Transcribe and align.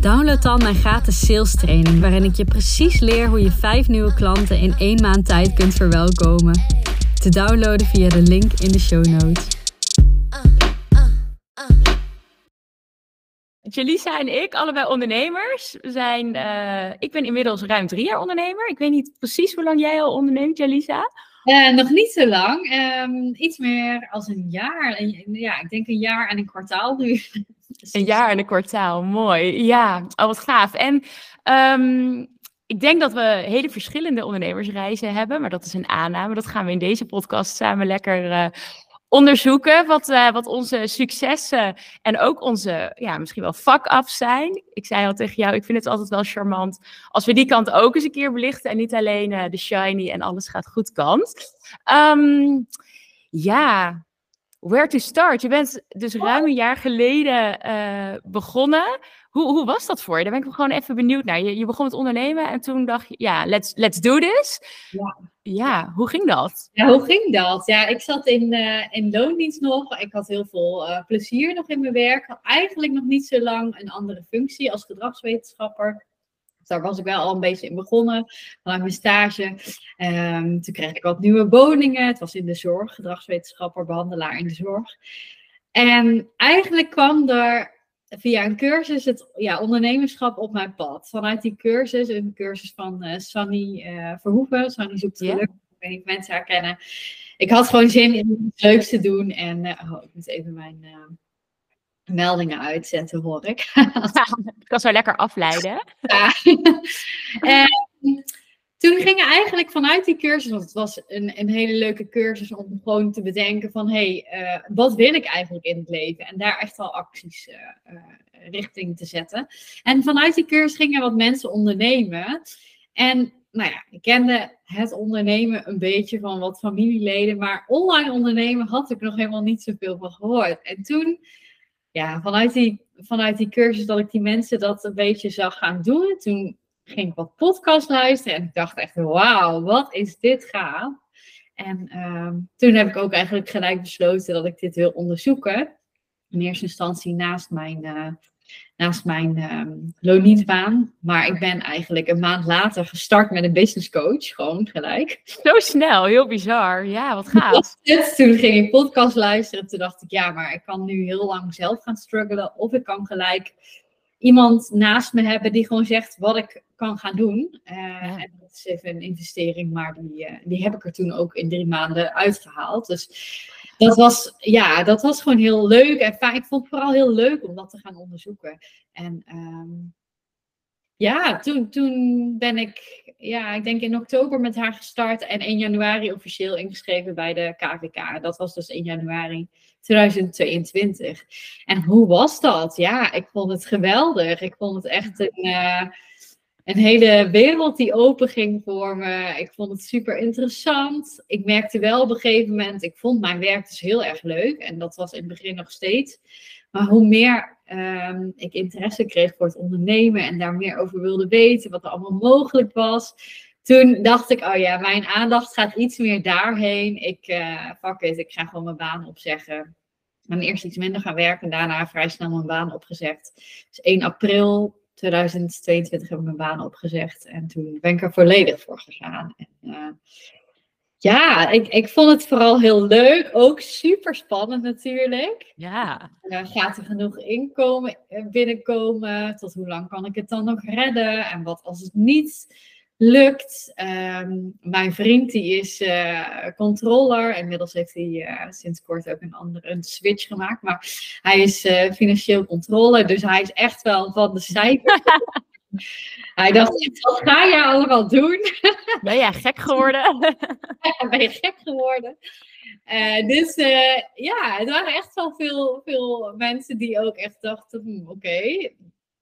download 0.00 0.42
dan 0.42 0.58
mijn 0.62 0.74
gratis 0.74 1.26
sales 1.26 1.54
training, 1.54 2.00
waarin 2.00 2.24
ik 2.24 2.34
je 2.34 2.44
precies 2.44 3.00
leer 3.00 3.28
hoe 3.28 3.42
je 3.42 3.50
vijf 3.50 3.88
nieuwe 3.88 4.14
klanten 4.14 4.58
in 4.58 4.74
één 4.78 5.00
maand 5.00 5.26
tijd 5.26 5.54
kunt 5.54 5.74
verwelkomen. 5.74 6.54
Te 7.20 7.28
downloaden 7.28 7.86
via 7.86 8.08
de 8.08 8.22
link 8.22 8.52
in 8.52 8.72
de 8.72 8.78
show 8.78 9.04
notes. 9.06 9.46
Jelisa 13.60 14.18
en 14.18 14.42
ik, 14.42 14.54
allebei 14.54 14.86
ondernemers, 14.86 15.76
zijn. 15.80 16.34
eh, 16.34 16.90
ik 16.98 17.10
ben 17.12 17.24
inmiddels 17.24 17.62
ruim 17.62 17.86
drie 17.86 18.04
jaar 18.04 18.20
ondernemer. 18.20 18.68
Ik 18.68 18.78
weet 18.78 18.90
niet 18.90 19.12
precies 19.18 19.54
hoe 19.54 19.64
lang 19.64 19.80
jij 19.80 20.02
al 20.02 20.14
onderneemt, 20.14 20.58
Jelisa. 20.58 21.10
Eh, 21.44 21.74
nog 21.74 21.90
niet 21.90 22.10
zo 22.10 22.26
lang. 22.26 22.70
Ehm, 22.70 23.34
iets 23.34 23.58
meer 23.58 24.08
als 24.10 24.28
een 24.28 24.46
jaar. 24.48 24.94
En, 24.98 25.24
ja, 25.32 25.60
ik 25.60 25.68
denk 25.68 25.88
een 25.88 25.98
jaar 25.98 26.28
en 26.28 26.38
een 26.38 26.46
kwartaal 26.46 26.96
nu. 26.96 27.20
Een 27.90 28.04
jaar 28.04 28.30
en 28.30 28.38
een 28.38 28.46
kwartaal, 28.46 29.02
mooi. 29.02 29.64
Ja, 29.64 29.96
oh, 29.98 30.26
wat 30.26 30.38
gaaf. 30.38 30.74
En 30.74 31.04
ehm, 31.42 32.24
ik 32.66 32.80
denk 32.80 33.00
dat 33.00 33.12
we 33.12 33.42
hele 33.46 33.70
verschillende 33.70 34.24
ondernemersreizen 34.24 35.14
hebben, 35.14 35.40
maar 35.40 35.50
dat 35.50 35.64
is 35.64 35.72
een 35.72 35.88
aanname. 35.88 36.34
Dat 36.34 36.46
gaan 36.46 36.64
we 36.64 36.72
in 36.72 36.78
deze 36.78 37.04
podcast 37.04 37.56
samen 37.56 37.86
lekker 37.86 38.30
eh, 38.30 38.46
onderzoeken. 39.08 39.86
Wat, 39.86 40.08
eh, 40.08 40.30
wat 40.30 40.46
onze 40.46 40.86
successen 40.86 41.76
en 42.02 42.18
ook 42.18 42.42
onze, 42.42 42.92
ja, 42.94 43.18
misschien 43.18 43.42
wel 43.42 43.52
fuck-ups 43.52 44.16
zijn. 44.16 44.62
Ik 44.72 44.86
zei 44.86 45.06
al 45.06 45.12
tegen 45.12 45.34
jou, 45.34 45.54
ik 45.54 45.64
vind 45.64 45.78
het 45.78 45.86
altijd 45.86 46.08
wel 46.08 46.22
charmant 46.22 46.78
als 47.08 47.24
we 47.24 47.32
die 47.32 47.46
kant 47.46 47.70
ook 47.70 47.94
eens 47.94 48.04
een 48.04 48.10
keer 48.10 48.32
belichten 48.32 48.70
en 48.70 48.76
niet 48.76 48.94
alleen 48.94 49.32
eh, 49.32 49.50
de 49.50 49.56
shiny 49.56 50.10
en 50.10 50.20
alles 50.20 50.48
gaat 50.48 50.66
goed 50.66 50.92
kant. 50.92 51.34
Ehm, 51.84 52.60
ja, 53.30 54.04
where 54.60 54.86
to 54.86 54.98
start? 54.98 55.42
Je 55.42 55.48
bent 55.48 55.82
dus 55.88 56.14
ruim 56.14 56.44
een 56.44 56.54
jaar 56.54 56.76
geleden 56.76 57.60
eh, 57.60 58.14
begonnen. 58.22 58.98
Hoe, 59.30 59.42
hoe 59.42 59.64
was 59.64 59.86
dat 59.86 60.02
voor 60.02 60.18
je? 60.18 60.24
Daar 60.24 60.32
ben 60.32 60.48
ik 60.48 60.54
gewoon 60.54 60.70
even 60.70 60.94
benieuwd 60.94 61.24
naar. 61.24 61.40
Je, 61.40 61.56
je 61.56 61.66
begon 61.66 61.84
met 61.84 61.94
ondernemen 61.94 62.48
en 62.48 62.60
toen 62.60 62.84
dacht 62.84 63.08
je, 63.08 63.14
ja, 63.18 63.46
let's, 63.46 63.72
let's 63.74 64.00
do 64.00 64.18
this. 64.18 64.60
Ja. 64.90 65.30
Ja, 65.42 65.92
hoe 65.94 66.08
ging 66.08 66.26
dat? 66.26 66.68
Ja, 66.72 66.88
hoe 66.88 67.04
ging 67.04 67.32
dat? 67.32 67.66
Ja, 67.66 67.86
ik 67.86 68.00
zat 68.00 68.26
in, 68.26 68.52
eh, 68.52 68.86
in 68.90 69.10
loondienst 69.10 69.60
nog. 69.60 69.98
Ik 69.98 70.12
had 70.12 70.28
heel 70.28 70.44
veel 70.44 70.88
eh, 70.88 71.04
plezier 71.06 71.54
nog 71.54 71.68
in 71.68 71.80
mijn 71.80 71.92
werk. 71.92 72.26
Had 72.26 72.38
eigenlijk 72.42 72.92
nog 72.92 73.04
niet 73.04 73.26
zo 73.26 73.40
lang 73.40 73.80
een 73.80 73.90
andere 73.90 74.22
functie 74.22 74.72
als 74.72 74.84
gedragswetenschapper. 74.84 76.06
Daar 76.70 76.82
was 76.82 76.98
ik 76.98 77.04
wel 77.04 77.20
al 77.20 77.34
een 77.34 77.40
beetje 77.40 77.68
in 77.68 77.74
begonnen 77.74 78.24
vanuit 78.62 78.80
mijn 78.80 78.92
stage. 78.92 79.56
Ehm, 79.96 80.60
toen 80.60 80.74
kreeg 80.74 80.92
ik 80.92 81.02
wat 81.02 81.20
nieuwe 81.20 81.48
woningen. 81.48 82.06
Het 82.06 82.18
was 82.18 82.34
in 82.34 82.46
de 82.46 82.54
zorg, 82.54 82.94
gedragswetenschapper, 82.94 83.84
behandelaar 83.84 84.38
in 84.38 84.46
de 84.46 84.54
zorg. 84.54 84.96
En 85.70 86.28
eigenlijk 86.36 86.90
kwam 86.90 87.28
er 87.28 87.78
via 88.08 88.44
een 88.44 88.56
cursus 88.56 89.04
het 89.04 89.30
ja, 89.36 89.60
ondernemerschap 89.60 90.38
op 90.38 90.52
mijn 90.52 90.74
pad. 90.74 91.08
Vanuit 91.08 91.42
die 91.42 91.56
cursus, 91.56 92.08
een 92.08 92.32
cursus 92.34 92.72
van 92.74 93.04
uh, 93.04 93.18
Sunny 93.18 93.84
uh, 93.86 94.14
Verhoeven. 94.20 94.70
Sunny 94.70 94.98
zoekt 94.98 95.18
geluk. 95.18 95.38
Ja. 95.38 95.42
Ik 95.70 95.76
weet 95.78 95.90
niet 95.90 96.00
of 96.00 96.04
mensen 96.04 96.34
haar 96.34 96.44
kennen. 96.44 96.78
Ik 97.36 97.50
had 97.50 97.68
gewoon 97.68 97.90
zin 97.90 98.14
in 98.14 98.44
iets 98.46 98.62
leuks 98.62 98.88
te 98.88 99.00
doen. 99.00 99.30
En 99.30 99.64
uh, 99.64 99.92
oh, 99.92 100.02
ik 100.02 100.10
moet 100.12 100.28
even 100.28 100.52
mijn 100.52 100.84
meldingen 102.12 102.60
uitzetten, 102.60 103.20
hoor 103.20 103.44
ik. 103.46 103.70
ik 104.58 104.68
kan 104.68 104.80
zo 104.80 104.92
lekker 104.92 105.16
afleiden. 105.16 105.82
Ja. 106.00 106.32
en 107.40 107.68
toen 108.80 109.00
gingen 109.00 109.26
eigenlijk 109.26 109.70
vanuit 109.70 110.04
die 110.04 110.16
cursus, 110.16 110.50
want 110.50 110.62
het 110.62 110.72
was 110.72 111.02
een, 111.06 111.32
een 111.40 111.48
hele 111.48 111.74
leuke 111.78 112.08
cursus 112.08 112.54
om 112.54 112.80
gewoon 112.82 113.12
te 113.12 113.22
bedenken 113.22 113.70
van, 113.70 113.90
hé, 113.90 114.22
hey, 114.22 114.42
uh, 114.42 114.76
wat 114.76 114.94
wil 114.94 115.14
ik 115.14 115.24
eigenlijk 115.24 115.64
in 115.64 115.76
het 115.76 115.88
leven? 115.88 116.26
En 116.26 116.38
daar 116.38 116.58
echt 116.58 116.78
al 116.78 116.94
acties 116.94 117.48
uh, 117.48 117.54
uh, 117.94 118.00
richting 118.50 118.96
te 118.96 119.04
zetten. 119.04 119.46
En 119.82 120.02
vanuit 120.02 120.34
die 120.34 120.44
cursus 120.44 120.76
gingen 120.76 121.00
wat 121.00 121.14
mensen 121.14 121.52
ondernemen. 121.52 122.42
En 122.92 123.32
nou 123.52 123.70
ja, 123.70 123.84
ik 123.90 124.02
kende 124.02 124.58
het 124.64 124.92
ondernemen 124.92 125.68
een 125.68 125.78
beetje 125.78 126.20
van 126.20 126.38
wat 126.38 126.58
familieleden, 126.58 127.38
maar 127.38 127.64
online 127.66 128.12
ondernemen 128.12 128.66
had 128.66 128.90
ik 128.90 129.00
nog 129.00 129.16
helemaal 129.16 129.42
niet 129.42 129.62
zoveel 129.62 129.98
van 129.98 130.10
gehoord. 130.10 130.62
En 130.62 130.82
toen, 130.82 131.18
ja, 131.90 132.20
vanuit 132.20 132.52
die, 132.52 132.86
vanuit 132.96 133.36
die 133.36 133.48
cursus 133.48 133.86
dat 133.86 133.98
ik 133.98 134.10
die 134.10 134.20
mensen 134.20 134.58
dat 134.58 134.84
een 134.84 134.94
beetje 134.94 135.30
zag 135.30 135.58
gaan 135.58 135.82
doen, 135.82 136.16
toen 136.18 136.58
ging 136.84 137.08
ik 137.08 137.14
wat 137.14 137.36
podcast 137.36 137.88
luisteren 137.88 138.38
en 138.38 138.44
ik 138.44 138.54
dacht 138.54 138.76
echt, 138.76 138.94
wauw, 138.94 139.62
wat 139.62 139.94
is 139.94 140.18
dit 140.18 140.44
gaaf. 140.44 140.92
En 141.54 141.98
um, 141.98 142.48
toen 142.56 142.74
heb 142.74 142.88
ik 142.88 142.96
ook 142.96 143.12
eigenlijk 143.12 143.48
gelijk 143.48 143.80
besloten 143.80 144.34
dat 144.34 144.46
ik 144.46 144.58
dit 144.58 144.74
wil 144.74 144.90
onderzoeken. 144.90 145.76
In 146.28 146.40
eerste 146.40 146.64
instantie 146.64 147.14
naast 147.14 147.50
mijn, 147.50 147.84
uh, 147.84 148.12
naast 148.80 149.04
mijn 149.04 149.38
um, 149.52 149.94
loondienstbaan. 150.00 150.92
Maar 151.00 151.26
ik 151.26 151.38
ben 151.38 151.60
eigenlijk 151.60 152.08
een 152.08 152.18
maand 152.18 152.46
later 152.46 152.86
gestart 152.86 153.30
met 153.30 153.44
een 153.44 153.52
business 153.52 153.90
coach, 153.90 154.24
gewoon 154.24 154.68
gelijk. 154.68 155.20
Zo 155.24 155.58
snel, 155.58 156.04
heel 156.04 156.26
bizar. 156.26 156.86
Ja, 156.86 157.14
wat 157.14 157.28
gaaf. 157.36 157.76
Toen 158.16 158.34
ging 158.34 158.64
ik 158.64 158.70
podcast 158.70 159.16
luisteren. 159.16 159.66
Toen 159.66 159.78
dacht 159.78 160.02
ik, 160.02 160.10
ja, 160.10 160.30
maar 160.30 160.52
ik 160.52 160.62
kan 160.64 160.84
nu 160.84 161.04
heel 161.04 161.26
lang 161.26 161.54
zelf 161.54 161.82
gaan 161.82 161.96
struggelen. 161.96 162.52
Of 162.56 162.72
ik 162.72 162.84
kan 162.84 163.06
gelijk 163.06 163.54
iemand 164.18 164.70
naast 164.70 165.12
me 165.12 165.22
hebben 165.22 165.52
die 165.52 165.66
gewoon 165.66 165.84
zegt 165.84 166.16
wat 166.18 166.36
ik 166.36 166.62
kan 166.76 166.98
gaan 166.98 167.16
doen. 167.16 167.60
Uh, 167.64 167.76
ja. 167.76 168.16
En 168.16 168.30
dat 168.40 168.50
is 168.54 168.64
even 168.64 168.88
een 168.88 169.00
investering, 169.00 169.72
maar 169.72 169.96
die, 169.98 170.24
uh, 170.24 170.36
die 170.44 170.62
heb 170.62 170.74
ik 170.74 170.84
er 170.84 170.92
toen 170.92 171.12
ook 171.12 171.34
in 171.34 171.48
drie 171.48 171.66
maanden 171.66 172.14
uitgehaald. 172.14 172.86
Dus 172.86 173.08
dat 173.86 173.96
was, 173.96 174.34
ja, 174.38 174.82
dat 174.82 175.02
was 175.02 175.22
gewoon 175.22 175.38
heel 175.38 175.66
leuk 175.66 176.00
en 176.00 176.14
fijn. 176.14 176.34
Ik 176.34 176.44
vond 176.44 176.60
het 176.60 176.70
vooral 176.70 176.92
heel 176.92 177.12
leuk 177.12 177.48
om 177.48 177.54
dat 177.54 177.70
te 177.70 177.78
gaan 177.78 177.96
onderzoeken. 177.96 178.58
En 178.92 179.22
um, 179.32 179.94
ja, 180.96 181.38
toen, 181.38 181.70
toen 181.70 182.38
ben 182.38 182.58
ik, 182.58 183.04
ja, 183.16 183.54
ik 183.54 183.64
denk 183.64 183.80
in 183.80 183.96
oktober 183.96 184.40
met 184.40 184.56
haar 184.56 184.72
gestart 184.72 185.26
en 185.26 185.40
in 185.40 185.58
januari 185.58 186.12
officieel 186.12 186.56
ingeschreven 186.56 187.14
bij 187.14 187.34
de 187.34 187.54
KVK. 187.56 188.22
Dat 188.22 188.36
was 188.36 188.54
dus 188.54 188.68
in 188.68 188.84
januari 188.84 189.48
2022. 189.80 191.24
En 191.64 191.82
hoe 191.82 192.06
was 192.06 192.40
dat? 192.40 192.76
Ja, 192.76 193.12
ik 193.12 193.28
vond 193.28 193.50
het 193.50 193.66
geweldig. 193.66 194.40
Ik 194.40 194.54
vond 194.58 194.74
het 194.74 194.86
echt 194.86 195.20
een, 195.20 195.46
uh, 195.46 195.82
een 196.70 196.82
hele 196.82 197.30
wereld 197.30 197.76
die 197.76 197.94
open 197.94 198.28
ging 198.28 198.62
voor 198.64 198.96
me. 198.96 199.34
Ik 199.38 199.52
vond 199.52 199.70
het 199.70 199.82
super 199.82 200.18
interessant. 200.18 201.24
Ik 201.26 201.44
merkte 201.44 201.78
wel 201.78 202.02
op 202.02 202.10
een 202.10 202.16
gegeven 202.16 202.50
moment, 202.50 202.82
ik 202.82 202.96
vond 202.96 203.20
mijn 203.20 203.38
werk 203.38 203.68
dus 203.68 203.80
heel 203.80 204.04
erg 204.04 204.22
leuk. 204.22 204.58
En 204.58 204.78
dat 204.78 204.94
was 204.94 205.12
in 205.12 205.18
het 205.18 205.28
begin 205.28 205.54
nog 205.54 205.70
steeds. 205.70 206.18
Maar 206.70 206.86
hoe 206.86 207.06
meer 207.06 207.58
um, 207.72 208.32
ik 208.36 208.52
interesse 208.52 209.04
kreeg 209.04 209.34
voor 209.36 209.46
het 209.46 209.56
ondernemen 209.56 210.22
en 210.22 210.38
daar 210.38 210.54
meer 210.54 210.76
over 210.76 211.00
wilde 211.00 211.28
weten, 211.28 211.70
wat 211.70 211.84
er 211.84 211.90
allemaal 211.90 212.30
mogelijk 212.30 212.72
was. 212.72 213.14
Toen 213.62 214.02
dacht 214.02 214.30
ik, 214.30 214.40
oh 214.40 214.56
ja, 214.56 214.78
mijn 214.78 215.04
aandacht 215.04 215.54
gaat 215.54 215.76
iets 215.76 215.98
meer 215.98 216.22
daarheen. 216.22 216.96
Ik, 216.96 217.28
uh, 217.28 217.70
fuck 217.80 218.00
it, 218.00 218.18
ik 218.18 218.32
ga 218.32 218.44
gewoon 218.44 218.64
mijn 218.64 218.76
baan 218.76 219.06
opzeggen. 219.06 219.76
En 220.26 220.40
eerst 220.40 220.64
iets 220.64 220.76
minder 220.76 221.00
gaan 221.00 221.14
werken 221.14 221.44
en 221.44 221.58
daarna 221.58 221.86
vrij 221.86 222.08
snel 222.08 222.30
mijn 222.30 222.46
baan 222.46 222.72
opgezegd. 222.72 223.32
Dus 223.68 223.80
1 223.80 224.02
april 224.02 224.79
2022 225.00 226.08
heb 226.08 226.18
ik 226.18 226.24
mijn 226.24 226.36
baan 226.36 226.64
opgezegd. 226.64 227.26
En 227.26 227.46
toen 227.46 227.78
ben 227.80 227.92
ik 227.92 228.02
er 228.02 228.12
volledig 228.12 228.60
voor 228.60 228.80
gegaan. 228.80 229.34
En, 229.36 229.48
uh, 229.62 229.88
ja, 230.98 231.50
ik, 231.50 231.68
ik 231.68 231.88
vond 231.88 232.10
het 232.10 232.26
vooral 232.26 232.60
heel 232.60 232.86
leuk. 232.86 233.30
Ook 233.32 233.60
super 233.60 234.14
spannend 234.14 234.62
natuurlijk. 234.62 235.52
Ja. 235.56 236.10
Uh, 236.22 236.40
gaat 236.42 236.76
er 236.76 236.84
genoeg 236.84 237.18
inkomen 237.18 237.96
binnenkomen? 238.30 239.36
Tot 239.36 239.54
hoe 239.54 239.68
lang 239.68 239.88
kan 239.88 240.04
ik 240.04 240.14
het 240.14 240.28
dan 240.28 240.44
nog 240.44 240.64
redden? 240.64 241.24
En 241.24 241.42
wat 241.42 241.60
als 241.62 241.80
het 241.80 241.94
niet 241.94 242.46
lukt? 243.02 243.72
Um, 243.76 244.58
mijn 244.60 244.92
vriend 244.92 245.30
die 245.30 245.60
is 245.60 245.80
uh, 245.80 246.46
controller. 246.56 247.36
Inmiddels 247.36 247.72
heeft 247.72 247.94
hij 247.94 248.04
uh, 248.04 248.50
sinds 248.50 248.82
kort 248.82 249.08
ook 249.08 249.20
een 249.20 249.34
andere 249.34 249.70
een 249.70 249.82
switch 249.82 250.26
gemaakt. 250.26 250.62
Maar 250.62 250.86
hij 251.22 251.40
is 251.40 251.60
financieel 251.94 252.44
controller. 252.44 253.06
Dus 253.06 253.22
hij 253.22 253.40
is 253.40 253.52
echt 253.52 253.82
wel 253.82 254.12
van 254.12 254.34
de 254.34 254.40
cijfers. 254.40 255.00
Hij 256.34 256.52
dacht, 256.52 257.00
wat 257.00 257.20
ga 257.24 257.44
je 257.44 257.62
allemaal 257.62 258.08
doen? 258.08 258.38
Ben 259.02 259.16
jij 259.16 259.32
gek 259.32 259.58
geworden? 259.58 260.18
ben 261.10 261.20
je 261.20 261.28
gek 261.28 261.54
geworden? 261.64 262.16
Dus 263.26 263.54
ja, 264.14 264.56
het 264.58 264.70
waren 264.70 264.94
echt 264.94 265.14
wel 265.14 265.34
veel, 265.34 265.80
veel 265.84 266.34
mensen 266.36 266.78
die 266.78 267.00
ook 267.00 267.16
echt 267.16 267.36
dachten, 267.40 267.80
hm, 267.80 268.00
oké, 268.00 268.10
okay, 268.10 268.76